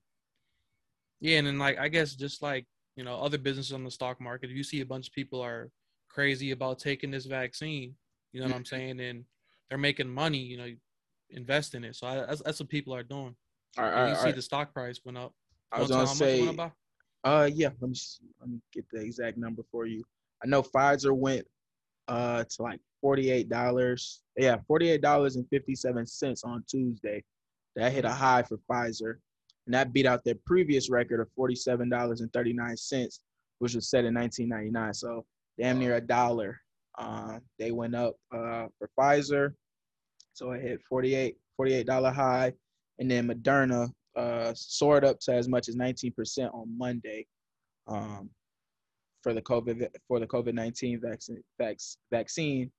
yeah, 1.19 1.37
and 1.39 1.47
then 1.47 1.57
like 1.59 1.77
I 1.79 1.87
guess 1.89 2.13
just 2.15 2.41
like 2.41 2.65
you 2.95 3.03
know 3.03 3.15
other 3.19 3.37
businesses 3.37 3.73
on 3.73 3.83
the 3.83 3.91
stock 3.91 4.21
market, 4.21 4.49
if 4.51 4.55
you 4.55 4.63
see 4.63 4.81
a 4.81 4.85
bunch 4.85 5.07
of 5.07 5.13
people 5.13 5.41
are 5.41 5.69
crazy 6.15 6.51
about 6.51 6.79
taking 6.79 7.11
this 7.11 7.25
vaccine, 7.25 7.93
you 8.31 8.39
know 8.39 8.47
what 8.47 8.55
I'm 8.55 8.65
saying, 8.65 9.01
and 9.01 9.25
they're 9.67 9.77
making 9.77 10.07
money, 10.07 10.37
you 10.37 10.57
know, 10.57 10.69
invest 11.29 11.75
in 11.75 11.83
it. 11.83 11.97
So 11.97 12.07
I, 12.07 12.15
that's, 12.15 12.41
that's 12.41 12.59
what 12.61 12.69
people 12.69 12.95
are 12.95 13.03
doing. 13.03 13.35
all 13.77 13.83
right, 13.83 13.93
all 13.93 14.05
you 14.07 14.13
right, 14.13 14.19
see 14.19 14.25
right. 14.27 14.35
the 14.35 14.41
stock 14.41 14.73
price 14.73 15.01
went 15.03 15.17
up. 15.17 15.33
I 15.73 15.81
was 15.81 15.89
gonna 15.89 16.05
tell 16.05 16.15
how 16.15 16.19
much 16.19 16.21
it 16.21 16.57
say, 16.57 16.71
uh, 17.25 17.49
yeah. 17.53 17.69
Let 17.81 17.89
me 17.89 17.95
see, 17.95 18.23
let 18.39 18.49
me 18.49 18.59
get 18.71 18.85
the 18.91 19.01
exact 19.01 19.37
number 19.37 19.63
for 19.69 19.85
you. 19.85 20.03
I 20.41 20.47
know 20.47 20.63
Pfizer 20.63 21.13
went 21.13 21.45
uh 22.07 22.45
to 22.49 22.61
like 22.61 22.79
forty 23.01 23.29
eight 23.29 23.49
dollars. 23.49 24.21
Yeah, 24.37 24.57
forty 24.67 24.89
eight 24.89 25.01
dollars 25.01 25.35
and 25.35 25.45
fifty 25.49 25.75
seven 25.75 26.07
cents 26.07 26.45
on 26.45 26.63
Tuesday. 26.69 27.23
That 27.75 27.91
hit 27.91 28.05
a 28.05 28.11
high 28.11 28.43
for 28.43 28.57
Pfizer, 28.69 29.15
and 29.65 29.73
that 29.73 29.91
beat 29.91 30.05
out 30.05 30.23
their 30.23 30.35
previous 30.45 30.89
record 30.89 31.19
of 31.19 31.27
forty 31.35 31.55
seven 31.55 31.89
dollars 31.89 32.21
and 32.21 32.31
thirty 32.31 32.53
nine 32.53 32.77
cents, 32.77 33.19
which 33.59 33.75
was 33.75 33.89
set 33.89 34.05
in 34.05 34.13
nineteen 34.13 34.47
ninety 34.47 34.71
nine. 34.71 34.93
So 34.93 35.25
damn 35.59 35.79
near 35.79 35.95
a 35.95 36.01
dollar. 36.01 36.59
Um, 36.97 37.41
they 37.59 37.71
went 37.71 37.95
up 37.95 38.15
uh 38.33 38.67
for 38.77 38.89
Pfizer, 38.97 39.53
so 40.33 40.51
it 40.51 40.61
hit 40.61 40.81
48 40.87 41.35
48 41.57 41.85
dollar 41.85 42.11
high, 42.11 42.53
and 42.99 43.09
then 43.09 43.27
Moderna 43.27 43.89
uh 44.15 44.53
soared 44.55 45.03
up 45.03 45.19
to 45.21 45.33
as 45.33 45.47
much 45.47 45.67
as 45.67 45.75
nineteen 45.75 46.13
percent 46.13 46.51
on 46.53 46.77
Monday. 46.77 47.25
Um, 47.87 48.29
for 49.25 49.33
the 49.33 49.41
COVID 49.41 49.87
for 50.07 50.19
the 50.19 50.27
COVID 50.27 50.53
nineteen 50.53 51.01
vaccine 51.01 51.43
vac- 51.59 51.79
vaccine, 52.11 52.71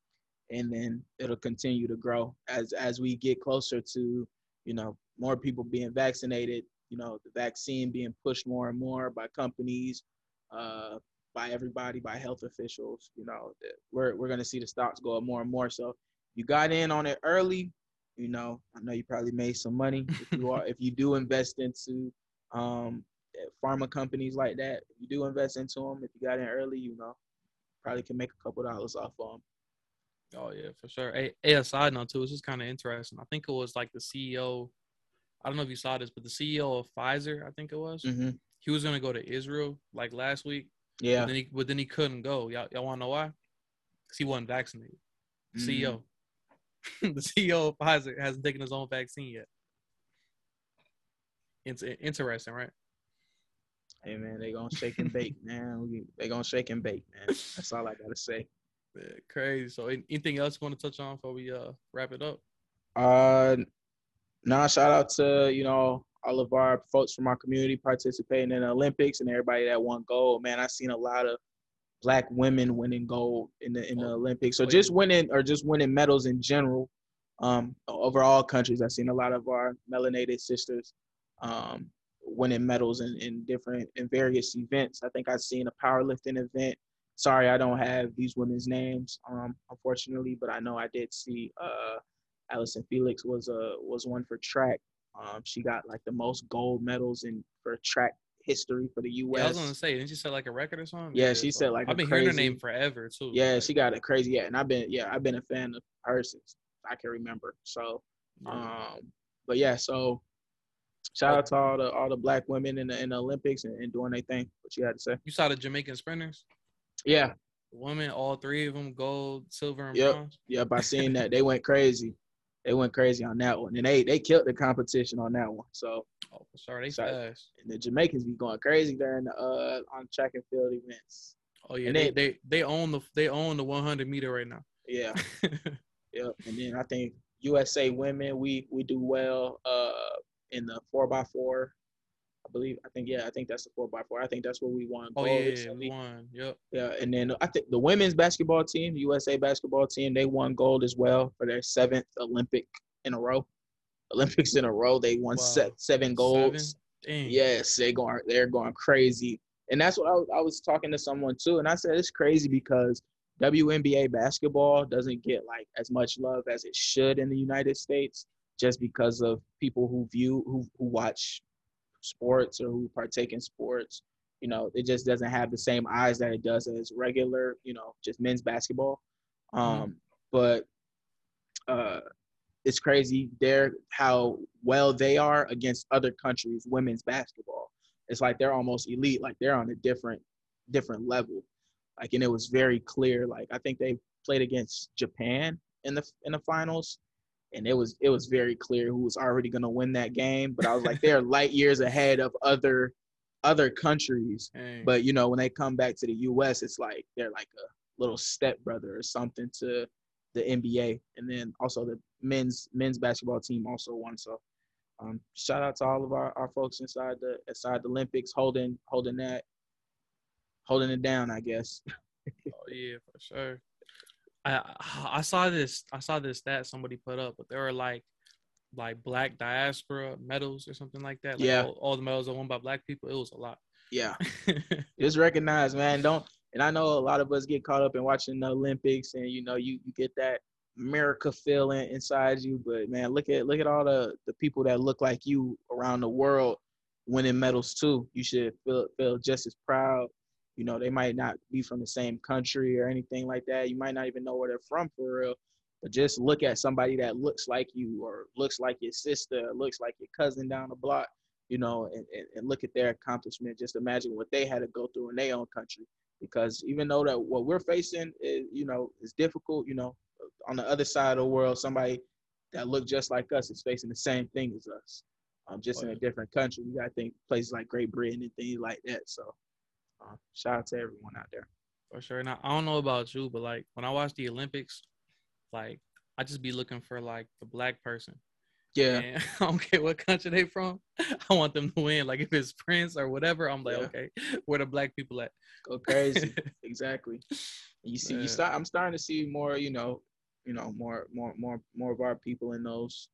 and 0.53 0.73
then 0.73 1.03
it'll 1.19 1.35
continue 1.35 1.89
to 1.89 1.97
grow 1.97 2.37
as 2.49 2.73
as 2.73 3.01
we 3.01 3.17
get 3.17 3.41
closer 3.43 3.81
to 3.81 4.27
you 4.65 4.75
know 4.75 4.97
more 5.19 5.37
people 5.37 5.65
being 5.65 5.93
vaccinated. 5.93 6.63
You 6.89 6.99
know 6.99 7.19
the 7.25 7.33
vaccine 7.35 7.91
being 7.91 8.15
pushed 8.25 8.47
more 8.47 8.69
and 8.69 8.79
more 8.79 9.11
by 9.11 9.27
companies, 9.35 10.05
uh, 10.53 10.99
by 11.37 11.51
everybody, 11.51 12.01
by 12.01 12.17
health 12.17 12.43
officials. 12.43 13.11
You 13.15 13.27
know 13.27 13.53
we're 13.93 14.17
we're 14.17 14.27
gonna 14.29 14.45
see 14.45 14.59
the 14.59 14.67
stocks 14.67 14.99
go 14.99 15.17
up 15.19 15.23
more 15.23 15.43
and 15.43 15.51
more. 15.51 15.69
So 15.71 15.95
you 16.35 16.45
got 16.45 16.73
in 16.73 16.91
on 16.91 17.07
it 17.07 17.19
early. 17.23 17.71
You 18.17 18.29
know 18.29 18.61
I 18.75 18.81
know 18.81 18.93
you 18.93 19.05
probably 19.05 19.33
made 19.33 19.57
some 19.57 19.75
money 19.75 20.07
if 20.21 20.33
you 20.33 20.51
are 20.51 20.67
if 20.73 20.77
you 20.81 20.91
do 20.91 21.15
invest 21.15 21.59
into 21.59 22.11
um 22.53 23.05
pharma 23.63 23.89
companies 23.89 24.35
like 24.35 24.57
that, 24.57 24.79
if 24.89 24.97
you 24.99 25.07
do 25.07 25.27
invest 25.27 25.59
into 25.59 25.81
them, 25.81 26.01
if 26.03 26.11
you 26.19 26.27
got 26.27 26.39
in 26.39 26.49
early, 26.49 26.79
you 26.79 26.97
know, 26.97 27.15
probably 27.85 28.03
can 28.03 28.17
make 28.17 28.31
a 28.33 28.43
couple 28.43 28.63
dollars 28.63 28.97
off 28.97 29.13
of 29.21 29.33
them. 29.33 29.43
Oh 30.35 30.51
yeah, 30.53 30.71
for 30.81 30.89
sure. 30.89 31.13
Hey, 31.13 31.33
hey, 31.43 31.53
a 31.55 31.63
side 31.63 31.93
note 31.93 32.09
too, 32.09 32.23
it's 32.23 32.33
just 32.33 32.47
kind 32.47 32.63
of 32.63 32.67
interesting. 32.69 33.19
I 33.21 33.25
think 33.31 33.45
it 33.47 33.53
was 33.53 33.77
like 33.77 33.91
the 33.93 34.01
CEO. 34.01 34.71
I 35.45 35.51
don't 35.51 35.57
know 35.59 35.63
if 35.63 35.69
you 35.69 35.77
saw 35.77 35.99
this, 35.99 36.09
but 36.11 36.25
the 36.25 36.31
CEO 36.31 36.79
of 36.81 36.87
Pfizer, 36.97 37.47
I 37.47 37.51
think 37.51 37.73
it 37.73 37.79
was, 37.79 38.03
Mm-hmm. 38.03 38.31
he 38.61 38.71
was 38.71 38.83
gonna 38.83 38.99
go 38.99 39.13
to 39.13 39.29
Israel 39.39 39.79
like 39.93 40.15
last 40.15 40.47
week, 40.47 40.69
Yeah. 41.01 41.21
but 41.21 41.27
then 41.27 41.37
he 41.37 41.49
but 41.53 41.67
then 41.69 41.79
he 41.79 41.85
couldn't 41.87 42.23
go. 42.23 42.49
Y'all, 42.49 42.69
y'all 42.73 42.85
want 42.85 42.99
to 42.99 43.05
know 43.05 43.11
why? 43.11 43.27
Because 44.07 44.19
he 44.19 44.25
wasn't 44.25 44.49
vaccinated. 44.49 44.97
The 45.55 45.61
Mm. 45.61 45.81
CEO, 45.83 46.03
the 47.15 47.21
CEO 47.21 47.69
of 47.69 47.79
Pfizer 47.79 48.19
hasn't 48.21 48.45
taken 48.45 48.61
his 48.61 48.73
own 48.73 48.89
vaccine 48.89 49.33
yet. 49.35 49.47
It's 51.65 51.83
interesting, 51.83 52.55
right? 52.55 52.71
Hey 54.05 54.17
man, 54.17 54.39
they 54.39 54.53
gonna 54.53 54.71
shake 54.71 54.99
and 54.99 55.13
bake, 55.13 55.35
man. 55.45 56.07
They 56.17 56.29
gonna 56.29 56.45
shake 56.45 56.71
and 56.71 56.83
bake, 56.83 57.05
man. 57.13 57.27
That's 57.27 57.73
all 57.73 57.89
I 57.89 57.95
gotta 57.95 58.15
say. 58.17 58.47
Yeah, 58.95 59.03
crazy. 59.29 59.69
So, 59.69 59.89
anything 59.89 60.39
else 60.39 60.59
you 60.61 60.65
want 60.67 60.79
to 60.79 60.87
touch 60.91 61.01
on 61.01 61.17
before 61.17 61.33
we 61.33 61.53
uh 61.53 61.73
wrap 61.93 62.13
it 62.13 62.23
up? 62.23 62.41
Uh, 62.95 63.57
nah, 64.45 64.67
shout 64.69 64.91
out 64.91 65.09
to 65.11 65.53
you 65.53 65.65
know 65.65 66.05
all 66.27 66.41
of 66.41 66.53
our 66.53 66.83
folks 66.91 67.13
from 67.15 67.27
our 67.27 67.37
community 67.37 67.77
participating 67.77 68.51
in 68.51 68.63
the 68.63 68.69
Olympics 68.69 69.21
and 69.21 69.31
everybody 69.31 69.67
that 69.67 69.81
won 69.81 70.05
gold. 70.09 70.43
Man, 70.43 70.59
I've 70.59 70.71
seen 70.71 70.91
a 70.91 70.97
lot 70.97 71.27
of 71.27 71.39
black 72.03 72.27
women 72.31 72.77
winning 72.77 73.07
gold 73.07 73.51
in 73.61 73.73
the 73.73 73.91
in 73.91 73.99
the 73.99 74.07
Oh, 74.07 74.15
Olympics. 74.15 74.57
So 74.57 74.67
just 74.67 74.93
winning 74.93 75.29
or 75.31 75.43
just 75.43 75.65
winning 75.67 75.93
medals 75.93 76.27
in 76.27 76.43
general. 76.43 76.89
Um, 77.43 77.75
over 77.87 78.23
all 78.23 78.43
countries, 78.43 78.81
I've 78.81 78.93
seen 78.93 79.11
a 79.11 79.15
lot 79.15 79.33
of 79.33 79.47
our 79.49 79.77
melanated 79.93 80.41
sisters 80.41 80.95
um, 81.43 81.91
winning 82.23 82.65
medals 82.67 83.01
in, 83.01 83.17
in 83.21 83.45
different 83.45 83.89
in 83.97 84.09
various 84.09 84.57
events. 84.57 85.03
I 85.03 85.09
think 85.11 85.29
I've 85.29 85.41
seen 85.41 85.69
a 85.69 85.87
powerlifting 85.87 86.39
event. 86.39 86.77
Sorry, 87.17 87.49
I 87.49 87.57
don't 87.57 87.79
have 87.79 88.11
these 88.17 88.37
women's 88.37 88.67
names, 88.69 89.21
um, 89.31 89.55
unfortunately, 89.71 90.37
but 90.39 90.51
I 90.51 90.61
know 90.61 90.77
I 90.79 90.89
did 90.93 91.15
see 91.15 91.51
uh, 91.63 91.97
Allyson 92.51 92.85
Felix 92.89 93.25
was 93.25 93.49
uh, 93.49 93.75
was 93.81 94.07
one 94.07 94.25
for 94.25 94.39
track. 94.43 94.81
Um, 95.19 95.41
she 95.45 95.63
got 95.63 95.83
like 95.89 96.01
the 96.07 96.13
most 96.13 96.49
gold 96.49 96.83
medals 96.83 97.25
in 97.25 97.43
for 97.63 97.79
track 97.85 98.13
history 98.45 98.89
for 98.95 99.01
the 99.03 99.11
U.S. 99.11 99.39
Yeah, 99.41 99.45
I 99.45 99.49
was 99.49 99.57
gonna 99.59 99.75
say, 99.75 99.95
didn't 99.95 100.11
you 100.11 100.17
set 100.17 100.33
like 100.33 100.47
a 100.47 100.51
record 100.53 100.79
or 100.79 100.87
something? 100.87 101.11
Yeah, 101.15 101.33
she 101.33 101.51
so 101.51 101.61
set, 101.61 101.73
like, 101.73 101.89
I've 101.89 101.97
been 101.97 102.07
hearing 102.07 102.27
her 102.27 102.33
name 102.33 102.59
forever 102.59 103.09
too. 103.09 103.31
Yeah, 103.35 103.55
Like, 103.55 103.63
she 103.63 103.75
got 103.75 103.95
it 103.95 104.03
crazy. 104.03 104.33
Yeah, 104.33 104.43
and 104.45 104.57
I've 104.57 104.69
been 104.69 104.87
yeah, 104.91 105.09
I've 105.11 105.23
been 105.23 105.37
a 105.37 105.43
fan 105.43 105.75
of 105.75 105.83
her 106.05 106.23
since 106.23 106.57
I 106.89 106.95
can 106.97 107.11
remember. 107.11 107.55
So, 107.65 108.03
um, 108.47 109.01
but 109.49 109.57
yeah, 109.57 109.77
so 109.77 110.21
shout 111.15 111.35
out 111.35 111.47
to 111.47 111.57
all 111.57 111.79
the 111.79 111.91
all 111.91 112.09
the 112.09 112.17
black 112.17 112.45
women 112.49 112.79
in 112.79 112.87
the 112.89 113.01
in 113.03 113.09
the 113.09 113.17
Olympics 113.17 113.65
and, 113.65 113.75
and 113.83 113.93
doing 113.93 114.13
their 114.13 114.21
thing. 114.23 114.49
What 114.63 114.77
you 114.77 114.85
had 114.85 114.93
to 114.95 115.01
say? 115.01 115.17
you 115.25 115.33
saw 115.33 115.49
the 115.49 115.57
Jamaican 115.57 115.97
sprinters, 115.97 116.45
Yeah, 117.05 117.33
women, 117.73 118.11
all 118.11 118.37
three 118.37 118.67
of 118.67 118.75
them, 118.75 118.95
gold, 118.95 119.47
silver, 119.51 119.89
and 119.89 119.97
Yep. 119.97 120.13
bronze. 120.15 120.39
yeah. 120.47 120.65
By 120.65 120.81
seeing 120.83 121.13
that, 121.15 121.31
they 121.31 121.43
went 121.43 121.65
crazy. 121.65 122.15
They 122.67 122.75
went 122.75 122.93
crazy 122.93 123.25
on 123.25 123.39
that 123.39 123.59
one, 123.59 123.77
and 123.77 123.87
they 123.87 124.03
they 124.03 124.19
killed 124.19 124.45
the 124.47 124.53
competition 124.53 125.19
on 125.21 125.33
that 125.35 125.51
one. 125.53 125.69
So, 125.73 126.05
Oh, 126.33 126.45
for 126.51 126.59
sure, 126.59 126.83
they 126.83 126.91
Sorry. 126.91 127.13
fast. 127.29 127.53
and 127.63 127.71
the 127.73 127.79
Jamaicans 127.79 128.25
be 128.25 128.33
going 128.35 128.59
crazy 128.59 128.97
during 128.97 129.25
the 129.25 129.35
uh 129.37 129.81
on 129.97 130.09
track 130.13 130.33
and 130.35 130.43
field 130.51 130.73
events. 130.75 131.37
Oh 131.71 131.77
yeah, 131.77 131.89
And 131.89 131.97
they, 131.97 132.11
they- 132.11 132.39
they 132.47 132.63
own 132.65 132.91
the 132.91 133.01
they 133.15 133.29
own 133.29 133.57
the 133.57 133.65
100 133.65 134.09
meter 134.09 134.33
right 134.33 134.47
now. 134.47 134.63
Yeah, 134.89 135.15
yeah. 136.13 136.29
And 136.45 136.59
then 136.59 136.75
I 136.77 136.83
think 136.83 137.13
USA 137.41 137.91
women 137.91 138.39
we 138.39 138.67
we 138.71 138.83
do 138.83 138.99
well 139.01 139.61
uh 139.65 139.93
in 140.51 140.67
the 140.67 140.81
four 140.91 141.13
x 141.15 141.31
four. 141.31 141.73
I 142.47 142.53
believe 142.53 142.77
I 142.85 142.89
think 142.91 143.09
yeah 143.09 143.27
I 143.27 143.31
think 143.31 143.49
that's 143.49 143.65
the 143.65 143.71
four 143.75 143.89
by 143.89 144.03
four. 144.09 144.23
I 144.23 144.27
think 144.27 144.45
that's 144.45 144.63
where 144.63 144.71
we 144.71 144.87
won 144.87 145.09
Oh 145.17 145.25
yeah, 145.25 145.33
yeah, 145.33 145.41
recently. 145.51 145.91
won. 145.91 146.29
Yep. 146.33 146.57
Yeah, 146.73 146.91
and 147.01 147.13
then 147.13 147.33
I 147.41 147.47
think 147.47 147.69
the 147.71 147.79
women's 147.79 148.15
basketball 148.15 148.65
team, 148.65 148.97
USA 148.97 149.37
basketball 149.37 149.87
team, 149.87 150.15
they 150.15 150.27
won 150.27 150.55
gold 150.55 150.85
as 150.85 150.97
well 150.97 151.33
for 151.37 151.47
their 151.47 151.63
seventh 151.63 152.07
Olympic 152.19 152.67
in 153.05 153.15
a 153.15 153.19
row. 153.21 153.47
Olympics 154.15 154.55
in 154.55 154.65
a 154.65 154.73
row, 154.73 154.99
they 154.99 155.17
won 155.19 155.37
Wow. 155.37 155.43
se- 155.43 155.73
seven 155.77 156.15
golds. 156.15 156.77
Seven? 157.05 157.31
Yes, 157.31 157.77
they 157.77 157.93
going 157.93 158.19
they're 158.27 158.47
going 158.49 158.73
crazy, 158.75 159.41
and 159.71 159.81
that's 159.81 159.97
what 159.99 160.09
I 160.09 160.13
was, 160.15 160.27
I 160.35 160.41
was 160.41 160.61
talking 160.61 160.91
to 160.93 160.99
someone 160.99 161.37
too, 161.41 161.59
and 161.59 161.69
I 161.69 161.75
said 161.77 161.97
it's 161.97 162.11
crazy 162.11 162.49
because 162.49 163.03
WNBA 163.43 164.11
basketball 164.11 164.85
doesn't 164.85 165.23
get 165.23 165.43
like 165.47 165.67
as 165.79 165.91
much 165.91 166.19
love 166.19 166.45
as 166.51 166.65
it 166.65 166.75
should 166.75 167.19
in 167.19 167.29
the 167.29 167.37
United 167.39 167.77
States, 167.77 168.27
just 168.59 168.81
because 168.81 169.21
of 169.21 169.41
people 169.61 169.87
who 169.89 170.09
view 170.11 170.43
who 170.47 170.67
who 170.79 170.87
watch 170.87 171.43
sports 172.07 172.61
or 172.61 172.69
who 172.69 172.91
partake 172.95 173.33
in 173.33 173.41
sports. 173.41 174.03
You 174.41 174.49
know, 174.49 174.71
it 174.75 174.87
just 174.87 175.07
doesn't 175.07 175.31
have 175.31 175.51
the 175.51 175.59
same 175.59 175.87
eyes 175.91 176.19
that 176.19 176.33
it 176.33 176.43
does 176.43 176.67
as 176.67 176.93
regular, 176.97 177.57
you 177.65 177.75
know, 177.75 177.95
just 178.05 178.21
men's 178.21 178.43
basketball. 178.43 179.01
Um, 179.53 179.97
but 180.33 180.65
uh, 181.69 182.01
it's 182.67 182.81
crazy 182.81 183.31
there 183.41 183.73
how 183.91 184.39
well 184.65 184.93
they 184.93 185.17
are 185.17 185.47
against 185.51 185.87
other 185.93 186.11
countries 186.11 186.67
women's 186.69 187.03
basketball 187.03 187.71
it's 188.09 188.21
like 188.21 188.37
they're 188.39 188.53
almost 188.53 188.91
elite 188.91 189.23
like 189.23 189.37
they're 189.41 189.55
on 189.55 189.71
a 189.71 189.75
different 189.77 190.21
different 190.73 191.07
level 191.09 191.43
like 192.01 192.13
and 192.13 192.25
it 192.25 192.31
was 192.31 192.47
very 192.47 192.81
clear 192.81 193.27
like 193.27 193.47
i 193.53 193.59
think 193.59 193.79
they 193.79 193.97
played 194.25 194.43
against 194.43 194.91
japan 194.97 195.59
in 195.85 195.95
the 195.95 196.03
in 196.25 196.33
the 196.33 196.41
finals 196.41 196.99
and 197.57 197.67
it 197.67 197.75
was 197.75 197.97
it 198.01 198.11
was 198.11 198.27
very 198.27 198.55
clear 198.55 198.89
who 198.89 199.03
was 199.03 199.17
already 199.17 199.49
going 199.49 199.63
to 199.63 199.69
win 199.69 199.93
that 199.93 200.13
game 200.13 200.53
but 200.53 200.67
i 200.67 200.75
was 200.75 200.85
like 200.85 201.01
they're 201.01 201.23
light 201.23 201.51
years 201.51 201.81
ahead 201.81 202.21
of 202.21 202.37
other 202.43 202.93
other 203.45 203.71
countries 203.71 204.51
Dang. 204.55 204.85
but 204.85 205.03
you 205.05 205.13
know 205.13 205.29
when 205.29 205.39
they 205.39 205.49
come 205.49 205.77
back 205.77 205.97
to 205.97 206.07
the 206.07 206.15
us 206.15 206.63
it's 206.63 206.79
like 206.79 207.05
they're 207.17 207.31
like 207.31 207.49
a 207.59 207.67
little 207.99 208.17
step 208.17 208.59
brother 208.63 208.97
or 208.97 209.03
something 209.03 209.51
to 209.59 209.87
the 210.37 210.43
NBA, 210.43 211.01
and 211.17 211.29
then 211.29 211.53
also 211.59 211.85
the 211.85 211.99
men's 212.23 212.69
men's 212.73 212.99
basketball 212.99 213.41
team 213.41 213.67
also 213.67 213.95
won. 213.95 214.17
So, 214.17 214.39
um, 215.01 215.19
shout 215.35 215.63
out 215.63 215.77
to 215.77 215.85
all 215.85 216.05
of 216.05 216.13
our, 216.13 216.33
our 216.37 216.49
folks 216.49 216.81
inside 216.81 217.17
the 217.21 217.39
inside 217.49 217.83
the 217.83 217.89
Olympics, 217.89 218.33
holding 218.37 218.79
holding 218.87 219.17
that, 219.17 219.45
holding 220.65 220.91
it 220.91 221.03
down. 221.03 221.31
I 221.33 221.41
guess. 221.41 221.81
Oh 222.49 222.73
yeah, 222.73 222.97
for 223.05 223.21
sure. 223.21 223.61
I 224.47 224.63
I 225.19 225.21
saw 225.23 225.51
this 225.51 225.85
I 225.93 225.99
saw 225.99 226.19
this 226.19 226.39
stat 226.39 226.67
somebody 226.67 226.97
put 226.97 227.19
up, 227.19 227.35
but 227.37 227.49
there 227.49 227.61
were 227.61 227.73
like 227.73 228.05
like 228.75 229.03
black 229.03 229.39
diaspora 229.39 230.17
medals 230.25 230.69
or 230.69 230.75
something 230.75 231.01
like 231.03 231.19
that. 231.23 231.41
Like 231.41 231.47
Yeah. 231.47 231.65
all, 231.65 231.79
all 231.81 231.97
the 231.97 232.03
medals 232.03 232.29
are 232.29 232.35
won 232.35 232.47
by 232.47 232.59
black 232.59 232.87
people. 232.87 233.09
It 233.09 233.15
was 233.15 233.33
a 233.33 233.39
lot. 233.39 233.59
Yeah. 233.91 234.15
just 235.01 235.17
recognize, 235.17 235.75
man. 235.75 236.03
Don't 236.03 236.25
and 236.53 236.63
I 236.63 236.71
know 236.71 236.87
a 236.87 237.01
lot 237.01 237.21
of 237.21 237.33
us 237.33 237.47
get 237.47 237.65
caught 237.65 237.83
up 237.83 237.97
in 237.97 238.05
watching 238.05 238.41
the 238.41 238.49
Olympics 238.49 239.15
and 239.15 239.29
you 239.31 239.43
know, 239.43 239.57
you, 239.57 239.79
you 239.85 239.93
get 239.97 240.13
that 240.17 240.41
America 240.79 241.33
feeling 241.33 241.89
inside 241.91 242.41
you. 242.41 242.61
But 242.65 242.89
man, 242.89 243.11
look 243.11 243.29
at 243.29 243.47
look 243.47 243.61
at 243.61 243.67
all 243.67 243.85
the, 243.85 244.15
the 244.27 244.33
people 244.35 244.65
that 244.65 244.81
look 244.81 245.01
like 245.01 245.27
you 245.27 245.59
around 245.71 246.01
the 246.01 246.09
world 246.09 246.59
winning 247.07 247.39
medals 247.39 247.75
too. 247.75 248.09
You 248.13 248.25
should 248.25 248.53
feel 248.65 248.87
feel 248.97 249.19
just 249.19 249.47
as 249.47 249.57
proud. 249.67 250.09
You 250.57 250.65
know, 250.65 250.79
they 250.79 250.91
might 250.91 251.17
not 251.17 251.37
be 251.53 251.63
from 251.63 251.81
the 251.81 251.87
same 251.87 252.19
country 252.27 252.81
or 252.81 252.89
anything 252.89 253.27
like 253.27 253.45
that. 253.47 253.69
You 253.69 253.77
might 253.77 253.95
not 253.95 254.07
even 254.07 254.25
know 254.25 254.37
where 254.37 254.49
they're 254.49 254.59
from 254.69 254.91
for 254.97 255.21
real. 255.21 255.35
But 255.83 255.93
just 255.93 256.19
look 256.19 256.43
at 256.43 256.59
somebody 256.59 256.97
that 256.97 257.17
looks 257.17 257.49
like 257.49 257.69
you 257.75 258.03
or 258.03 258.27
looks 258.37 258.59
like 258.59 258.79
your 258.81 258.93
sister, 258.93 259.51
looks 259.55 259.79
like 259.81 259.95
your 259.99 260.09
cousin 260.17 260.49
down 260.49 260.71
the 260.71 260.77
block, 260.77 261.07
you 261.49 261.59
know, 261.59 261.85
and, 261.87 262.07
and, 262.15 262.27
and 262.35 262.49
look 262.49 262.65
at 262.65 262.71
their 262.75 262.89
accomplishment. 262.89 263.59
Just 263.59 263.77
imagine 263.77 264.17
what 264.17 264.31
they 264.33 264.47
had 264.47 264.61
to 264.61 264.69
go 264.69 264.89
through 264.95 265.11
in 265.11 265.17
their 265.17 265.37
own 265.37 265.47
country. 265.55 265.85
Because 266.21 266.65
even 266.67 266.89
though 266.89 267.05
that 267.05 267.21
what 267.21 267.45
we're 267.45 267.61
facing 267.61 268.11
is, 268.21 268.47
you 268.51 268.65
know, 268.65 268.91
is 269.03 269.13
difficult, 269.13 269.67
you 269.67 269.75
know, 269.75 269.95
on 270.49 270.57
the 270.57 270.67
other 270.67 270.85
side 270.85 271.13
of 271.13 271.25
the 271.25 271.27
world, 271.27 271.59
somebody 271.59 272.01
that 272.55 272.69
look 272.69 272.87
just 272.87 273.11
like 273.11 273.31
us 273.33 273.51
is 273.51 273.63
facing 273.63 273.91
the 273.91 273.97
same 273.97 274.27
thing 274.29 274.55
as 274.57 274.67
us. 274.67 275.03
Um, 275.49 275.61
just 275.61 275.85
in 275.85 275.91
a 275.91 275.95
different 275.95 276.33
country. 276.33 276.65
You 276.65 276.75
gotta 276.77 276.91
think 276.91 277.13
places 277.29 277.53
like 277.53 277.69
Great 277.69 277.93
Britain 277.93 278.23
and 278.23 278.33
things 278.35 278.59
like 278.59 278.81
that. 278.87 279.03
So 279.07 279.33
uh, 280.03 280.17
shout 280.35 280.59
out 280.59 280.67
to 280.69 280.77
everyone 280.77 281.17
out 281.19 281.27
there. 281.33 281.47
For 281.93 282.01
sure. 282.01 282.23
Now 282.23 282.39
I 282.43 282.49
don't 282.51 282.65
know 282.65 282.79
about 282.79 283.15
you, 283.15 283.31
but 283.31 283.43
like 283.43 283.67
when 283.75 283.85
I 283.85 283.91
watch 283.91 284.15
the 284.15 284.29
Olympics, 284.29 284.83
like 285.53 285.81
I 286.19 286.25
just 286.25 286.43
be 286.43 286.53
looking 286.53 286.81
for 286.81 287.01
like 287.01 287.27
the 287.41 287.47
black 287.47 287.83
person. 287.83 288.15
Yeah. 288.75 288.99
And 288.99 289.23
I 289.41 289.45
don't 289.47 289.59
care 289.59 289.83
what 289.83 289.99
country 289.99 290.31
they 290.31 290.45
from. 290.45 290.81
I 291.31 291.35
want 291.35 291.55
them 291.55 291.71
to 291.71 291.81
win. 291.83 292.07
Like 292.07 292.21
if 292.21 292.33
it's 292.33 292.53
Prince 292.53 292.97
or 292.97 293.09
whatever, 293.09 293.49
I'm 293.51 293.63
like, 293.65 293.79
Yeah. 293.79 293.85
okay, 293.85 294.11
where 294.47 294.59
the 294.59 294.67
black 294.67 294.95
people 294.97 295.21
at? 295.23 295.31
Go 295.69 295.79
crazy. 295.79 296.35
exactly. 296.63 297.21
You 297.83 297.99
see, 297.99 298.15
Yeah. 298.15 298.23
you 298.23 298.29
start. 298.29 298.55
I'm 298.55 298.65
starting 298.65 298.93
to 298.93 299.03
see 299.03 299.27
more. 299.31 299.57
You 299.57 299.71
know, 299.71 300.03
you 300.45 300.53
know, 300.53 300.73
more, 300.77 301.07
more, 301.13 301.35
more, 301.39 301.61
more 301.75 301.93
of 301.93 302.01
our 302.01 302.17
people 302.17 302.53
in 302.53 302.63
those 302.63 303.09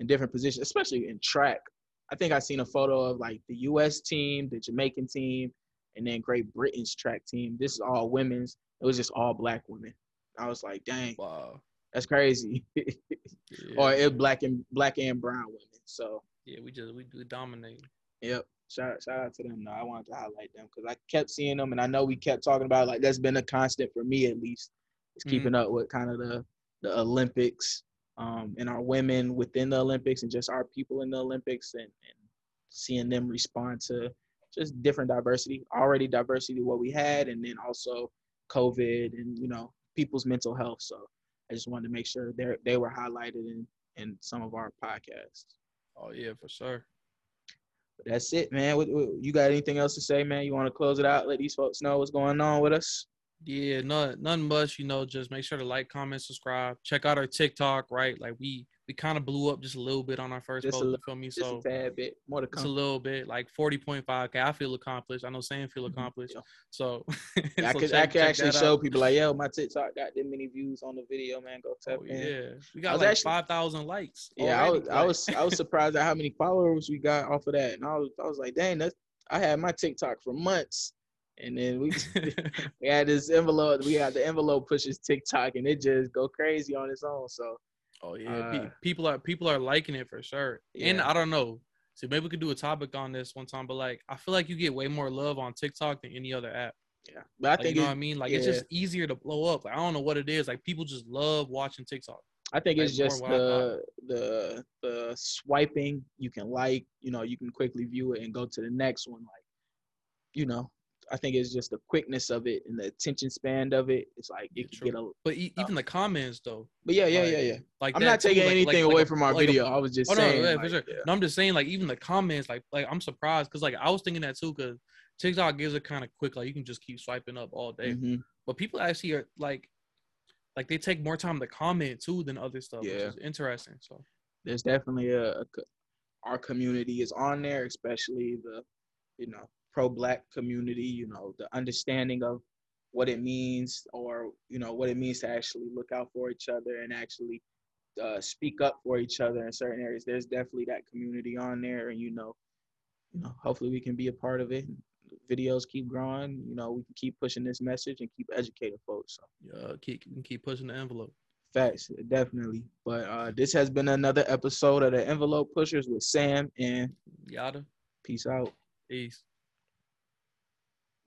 in 0.00 0.06
different 0.06 0.32
positions, 0.32 0.62
especially 0.62 1.08
in 1.08 1.18
track. 1.22 1.60
I 2.12 2.16
think 2.16 2.32
I 2.32 2.38
seen 2.38 2.60
a 2.60 2.66
photo 2.66 3.00
of 3.00 3.18
like 3.18 3.40
the 3.48 3.56
U.S. 3.70 4.00
team, 4.00 4.48
the 4.50 4.60
Jamaican 4.60 5.08
team, 5.08 5.52
and 5.96 6.06
then 6.06 6.20
Great 6.20 6.52
Britain's 6.54 6.94
track 6.94 7.24
team. 7.26 7.56
This 7.58 7.72
is 7.72 7.80
all 7.80 8.08
women's. 8.10 8.56
It 8.80 8.86
was 8.86 8.96
just 8.96 9.10
all 9.12 9.34
black 9.34 9.62
women. 9.68 9.94
I 10.38 10.46
was 10.48 10.62
like, 10.62 10.84
dang, 10.84 11.14
Wow. 11.18 11.60
that's 11.92 12.06
crazy. 12.06 12.64
Yeah. 13.50 13.74
or 13.78 13.92
it 13.92 14.18
black 14.18 14.42
and 14.42 14.64
black 14.72 14.98
and 14.98 15.20
brown 15.20 15.46
women. 15.46 15.80
So 15.84 16.22
yeah, 16.46 16.58
we 16.64 16.72
just 16.72 16.92
we 16.94 17.04
do 17.04 17.22
dominate. 17.24 17.80
Yep. 18.20 18.44
Shout, 18.68 19.00
shout 19.04 19.20
out 19.20 19.34
to 19.34 19.44
them. 19.44 19.62
though. 19.64 19.70
I 19.70 19.84
wanted 19.84 20.06
to 20.10 20.16
highlight 20.16 20.50
them 20.54 20.66
because 20.66 20.84
I 20.90 20.96
kept 21.08 21.30
seeing 21.30 21.56
them, 21.58 21.70
and 21.70 21.80
I 21.80 21.86
know 21.86 22.04
we 22.04 22.16
kept 22.16 22.42
talking 22.42 22.66
about 22.66 22.84
it, 22.84 22.90
like 22.90 23.00
that's 23.02 23.20
been 23.20 23.36
a 23.36 23.42
constant 23.42 23.92
for 23.92 24.02
me 24.02 24.26
at 24.26 24.40
least. 24.40 24.72
Is 25.16 25.22
Mhm. 25.24 25.30
keeping 25.30 25.54
up 25.54 25.70
with 25.70 25.88
kind 25.88 26.10
of 26.10 26.18
the 26.18 26.44
the 26.82 26.98
Olympics, 26.98 27.84
um, 28.18 28.54
and 28.58 28.68
our 28.68 28.82
women 28.82 29.34
within 29.36 29.70
the 29.70 29.78
Olympics, 29.80 30.22
and 30.24 30.30
just 30.32 30.50
our 30.50 30.64
people 30.64 31.02
in 31.02 31.10
the 31.10 31.18
Olympics, 31.20 31.74
and, 31.74 31.82
and 31.84 32.18
seeing 32.68 33.08
them 33.08 33.28
respond 33.28 33.80
to 33.82 34.12
just 34.58 34.82
different 34.82 35.10
diversity. 35.10 35.64
Already 35.74 36.06
diversity 36.06 36.62
what 36.62 36.78
we 36.78 36.90
had, 36.90 37.28
and 37.28 37.44
then 37.44 37.56
also 37.66 38.10
COVID, 38.50 39.12
and 39.12 39.38
you 39.38 39.48
know 39.48 39.72
people's 39.96 40.26
mental 40.26 40.54
health. 40.54 40.80
So 40.80 40.96
I 41.50 41.54
just 41.54 41.68
wanted 41.68 41.88
to 41.88 41.92
make 41.92 42.06
sure 42.06 42.32
they 42.36 42.46
they 42.64 42.76
were 42.76 42.90
highlighted 42.90 43.46
in 43.46 43.66
in 43.96 44.16
some 44.20 44.42
of 44.42 44.54
our 44.54 44.72
podcasts. 44.82 45.44
Oh 45.96 46.10
yeah, 46.12 46.32
for 46.40 46.48
sure. 46.48 46.84
But 47.96 48.06
that's 48.12 48.32
it, 48.32 48.52
man. 48.52 48.76
What, 48.76 48.88
what- 48.88 49.08
you 49.20 49.32
got 49.32 49.50
anything 49.50 49.78
else 49.78 49.94
to 49.94 50.00
say, 50.00 50.22
man? 50.22 50.44
You 50.44 50.54
want 50.54 50.66
to 50.66 50.70
close 50.72 50.98
it 50.98 51.06
out? 51.06 51.26
Let 51.26 51.38
these 51.38 51.54
folks 51.54 51.80
know 51.80 51.98
what's 51.98 52.10
going 52.10 52.40
on 52.40 52.60
with 52.60 52.72
us. 52.74 53.06
Yeah, 53.44 53.80
no, 53.82 54.14
nothing 54.18 54.48
much. 54.48 54.78
You 54.78 54.86
know, 54.86 55.04
just 55.04 55.30
make 55.30 55.44
sure 55.44 55.58
to 55.58 55.64
like, 55.64 55.88
comment, 55.88 56.22
subscribe. 56.22 56.76
Check 56.84 57.04
out 57.06 57.18
our 57.18 57.26
TikTok. 57.26 57.86
Right, 57.90 58.20
like 58.20 58.34
we 58.38 58.66
we 58.88 58.94
kind 58.94 59.18
of 59.18 59.24
blew 59.26 59.50
up 59.50 59.60
just 59.60 59.74
a 59.74 59.80
little 59.80 60.04
bit 60.04 60.20
on 60.20 60.32
our 60.32 60.40
first 60.40 60.62
Just 60.64 60.74
post. 60.74 60.84
You 60.84 60.90
little- 60.90 61.02
feel 61.04 61.14
me? 61.16 61.26
Just 61.26 61.40
So 61.40 61.58
a 61.58 61.62
tad 61.62 61.96
bit 61.96 62.16
more 62.28 62.40
to 62.40 62.46
It's 62.52 62.62
a 62.62 62.68
little 62.68 63.00
bit 63.00 63.26
like 63.26 63.48
40.5k. 63.58 64.36
I 64.40 64.52
feel 64.52 64.74
accomplished. 64.74 65.24
I 65.24 65.28
know 65.30 65.40
Sam 65.40 65.68
feel 65.68 65.84
Mhm. 65.88 65.92
accomplished. 65.92 66.34
Yeah. 66.36 66.42
So, 66.70 67.04
I 67.36 67.72
so 67.72 67.78
could 67.80 67.90
check- 67.90 68.02
I 68.02 68.06
could 68.06 68.20
actually 68.20 68.52
show 68.52 68.74
out. 68.74 68.82
people 68.82 69.00
like, 69.00 69.14
yo, 69.16 69.34
my 69.34 69.48
TikTok 69.48 69.94
got 69.96 70.14
that 70.14 70.26
many 70.26 70.46
views 70.46 70.82
on 70.84 70.94
the 70.94 71.04
video, 71.10 71.40
man. 71.40 71.60
Go 71.62 71.74
tap 71.82 71.98
Oh, 72.00 72.04
in. 72.04 72.16
yeah, 72.16 72.50
we 72.74 72.80
got 72.80 72.98
like 72.98 73.08
actually- 73.08 73.24
5,000 73.24 73.86
likes. 73.86 74.30
Yeah, 74.36 74.62
I 74.64 74.70
was 74.70 74.88
I 74.88 75.04
was 75.04 75.28
I 75.30 75.42
was 75.42 75.56
surprised 75.56 75.96
at 75.96 76.02
how 76.02 76.14
many 76.14 76.30
followers 76.30 76.88
we 76.88 76.98
got 76.98 77.30
off 77.30 77.46
of 77.48 77.54
that, 77.54 77.74
and 77.74 77.84
I 77.84 77.96
was 77.96 78.10
I 78.22 78.26
was 78.28 78.38
like, 78.38 78.54
dang, 78.54 78.78
that's 78.78 78.94
I 79.30 79.40
had 79.40 79.58
my 79.58 79.72
TikTok 79.72 80.22
for 80.22 80.32
months, 80.32 80.92
and 81.38 81.58
then 81.58 81.80
we 81.80 81.90
we 82.80 82.88
had 82.88 83.08
this 83.08 83.30
envelope. 83.30 83.84
We 83.84 83.94
had 83.94 84.14
the 84.14 84.24
envelope 84.24 84.68
pushes 84.68 84.98
TikTok, 84.98 85.56
and 85.56 85.66
it 85.66 85.80
just 85.80 86.12
go 86.12 86.28
crazy 86.28 86.76
on 86.76 86.88
its 86.90 87.02
own. 87.02 87.28
So 87.28 87.56
oh 88.02 88.14
yeah, 88.16 88.30
Uh, 88.30 88.68
people 88.82 89.06
are 89.06 89.18
people 89.18 89.48
are 89.48 89.58
liking 89.58 89.94
it 89.94 90.08
for 90.08 90.22
sure. 90.22 90.60
And 90.80 91.00
I 91.00 91.12
don't 91.12 91.30
know. 91.30 91.60
So 91.94 92.06
maybe 92.10 92.24
we 92.24 92.28
could 92.30 92.40
do 92.40 92.50
a 92.50 92.54
topic 92.54 92.94
on 92.94 93.12
this 93.12 93.34
one 93.34 93.46
time. 93.46 93.66
But 93.66 93.74
like, 93.74 94.02
I 94.08 94.16
feel 94.16 94.32
like 94.34 94.48
you 94.48 94.56
get 94.56 94.74
way 94.74 94.86
more 94.88 95.10
love 95.10 95.38
on 95.38 95.54
TikTok 95.54 96.02
than 96.02 96.12
any 96.12 96.32
other 96.32 96.54
app. 96.54 96.74
yeah, 97.10 97.22
but 97.40 97.52
I 97.52 97.56
Like, 97.56 97.62
think 97.62 97.76
you 97.76 97.80
know 97.80 97.86
what 97.86 97.92
I 97.92 97.94
mean? 97.94 98.18
Like 98.18 98.32
it's 98.32 98.44
just 98.44 98.64
easier 98.70 99.06
to 99.06 99.14
blow 99.14 99.44
up. 99.54 99.64
Like 99.64 99.74
I 99.74 99.76
don't 99.76 99.94
know 99.94 100.00
what 100.00 100.16
it 100.18 100.28
is. 100.28 100.46
Like 100.48 100.62
people 100.64 100.84
just 100.84 101.06
love 101.06 101.48
watching 101.48 101.84
TikTok. 101.84 102.20
I 102.52 102.60
think 102.60 102.78
Like, 102.78 102.86
it's 102.88 102.96
just 102.96 103.24
the 103.26 103.82
the 104.06 104.64
the 104.82 105.12
swiping. 105.16 106.04
You 106.18 106.30
can 106.30 106.48
like, 106.50 106.84
you 107.00 107.10
know, 107.10 107.22
you 107.22 107.36
can 107.36 107.50
quickly 107.50 107.84
view 107.84 108.12
it 108.12 108.22
and 108.22 108.32
go 108.32 108.46
to 108.46 108.60
the 108.60 108.70
next 108.70 109.08
one. 109.08 109.20
Like, 109.22 109.44
you 110.34 110.46
know, 110.46 110.70
I 111.12 111.16
think 111.16 111.36
it's 111.36 111.52
just 111.52 111.70
the 111.70 111.78
quickness 111.88 112.30
of 112.30 112.46
it 112.48 112.64
and 112.66 112.78
the 112.80 112.86
attention 112.86 113.30
span 113.30 113.72
of 113.72 113.90
it. 113.90 114.08
It's 114.16 114.28
like 114.28 114.50
Yeah, 114.54 114.64
it 114.64 114.70
can 114.70 114.78
true. 114.78 114.84
get 114.90 114.94
a. 114.98 115.10
But 115.24 115.34
e- 115.36 115.54
even 115.58 115.74
the 115.76 115.82
comments 115.82 116.40
though, 116.44 116.68
But 116.84 116.94
yeah, 116.96 117.06
yeah, 117.06 117.20
Like, 117.20 117.32
yeah, 117.32 117.38
yeah. 117.40 117.58
like 117.80 117.96
I'm 117.96 118.02
not 118.02 118.20
taking 118.20 118.42
anything 118.42 118.66
like- 118.84 118.92
away 118.92 118.94
like 119.02 119.08
from 119.08 119.22
our 119.22 119.32
video. 119.34 119.66
I 119.66 119.78
was 119.78 119.94
just 119.94 120.10
Oh 120.10 120.14
no, 120.14 120.20
saying. 120.20 120.42
yeah, 120.42 120.50
like, 120.54 120.60
for 120.62 120.68
sure. 120.68 120.82
yeah. 120.88 120.94
No, 121.06 121.12
I'm 121.12 121.20
just 121.20 121.36
saying, 121.36 121.54
like 121.54 121.68
even 121.68 121.86
the 121.86 121.96
comments, 121.96 122.48
like 122.48 122.64
like 122.72 122.86
I'm 122.90 123.00
surprised 123.00 123.50
because 123.50 123.62
like 123.62 123.74
I 123.76 123.88
was 123.90 124.02
thinking 124.02 124.22
that 124.22 124.36
too, 124.36 124.52
because 124.52 124.78
TikTok 125.18 125.56
gives 125.58 125.74
it 125.74 125.84
kind 125.84 126.02
of 126.04 126.10
quick, 126.18 126.34
like 126.36 126.48
you 126.48 126.54
can 126.54 126.64
just 126.64 126.82
keep 126.82 126.98
swiping 126.98 127.38
up 127.38 127.50
all 127.52 127.72
day. 127.72 127.94
Mhm. 127.94 128.22
But 128.46 128.56
people 128.56 128.80
actually 128.80 129.12
are 129.12 129.28
like, 129.38 129.68
like 130.56 130.66
they 130.68 130.78
take 130.78 131.02
more 131.02 131.16
time 131.16 131.38
to 131.40 131.46
comment 131.46 132.00
too 132.00 132.24
than 132.24 132.36
other 132.36 132.60
stuff, 132.60 132.84
Yeah. 132.84 132.94
which 132.94 133.02
is 133.14 133.16
interesting. 133.18 133.74
So 133.80 134.02
There's 134.44 134.62
definitely 134.62 135.10
a, 135.10 135.40
a 135.40 135.44
our 136.24 136.38
community 136.38 137.00
is 137.02 137.12
on 137.12 137.42
there, 137.42 137.64
especially 137.66 138.38
the, 138.42 138.62
you 139.18 139.28
know, 139.28 139.48
pro-black 139.76 140.22
community. 140.32 140.82
You 141.00 141.06
know, 141.06 141.34
the 141.38 141.46
understanding 141.52 142.22
of 142.22 142.40
what 142.92 143.10
it 143.10 143.20
means, 143.20 143.86
or 143.92 144.30
you 144.48 144.58
know, 144.58 144.72
what 144.72 144.88
it 144.88 144.96
means 144.96 145.20
to 145.20 145.28
actually 145.28 145.68
look 145.74 145.92
out 145.92 146.08
for 146.14 146.30
each 146.30 146.48
other 146.48 146.80
and 146.82 146.94
actually 146.94 147.42
uh, 148.02 148.20
speak 148.22 148.62
up 148.62 148.80
for 148.82 148.96
each 148.98 149.20
other 149.20 149.44
in 149.44 149.52
certain 149.52 149.84
areas. 149.84 150.04
There's 150.06 150.24
definitely 150.24 150.64
that 150.68 150.86
community 150.90 151.36
on 151.36 151.60
there, 151.60 151.90
and 151.90 152.00
you 152.00 152.10
know, 152.10 152.34
you 153.12 153.20
know, 153.20 153.34
hopefully 153.42 153.70
we 153.70 153.80
can 153.80 153.94
be 153.94 154.06
a 154.08 154.12
part 154.12 154.40
of 154.40 154.50
it. 154.50 154.66
Videos 155.30 155.68
keep 155.70 155.86
growing. 155.88 156.42
You 156.48 156.56
know, 156.56 156.70
we 156.70 156.82
can 156.84 156.94
keep 156.96 157.20
pushing 157.20 157.44
this 157.44 157.60
message 157.60 157.98
and 158.00 158.08
keep 158.16 158.28
educating 158.34 158.78
folks. 158.86 159.18
So. 159.20 159.24
yeah, 159.52 159.72
keep 159.82 160.02
keep 160.24 160.42
pushing 160.42 160.68
the 160.68 160.74
envelope. 160.74 161.12
Facts, 161.52 161.90
definitely. 162.08 162.64
But 162.84 163.04
uh, 163.04 163.32
this 163.36 163.52
has 163.52 163.68
been 163.68 163.88
another 163.88 164.24
episode 164.26 164.82
of 164.82 164.92
the 164.92 165.06
Envelope 165.06 165.50
Pushers 165.54 165.86
with 165.86 166.02
Sam, 166.02 166.50
and 166.58 166.90
Yada, 167.28 167.64
peace 168.04 168.26
out. 168.26 168.52
peace. 168.90 169.22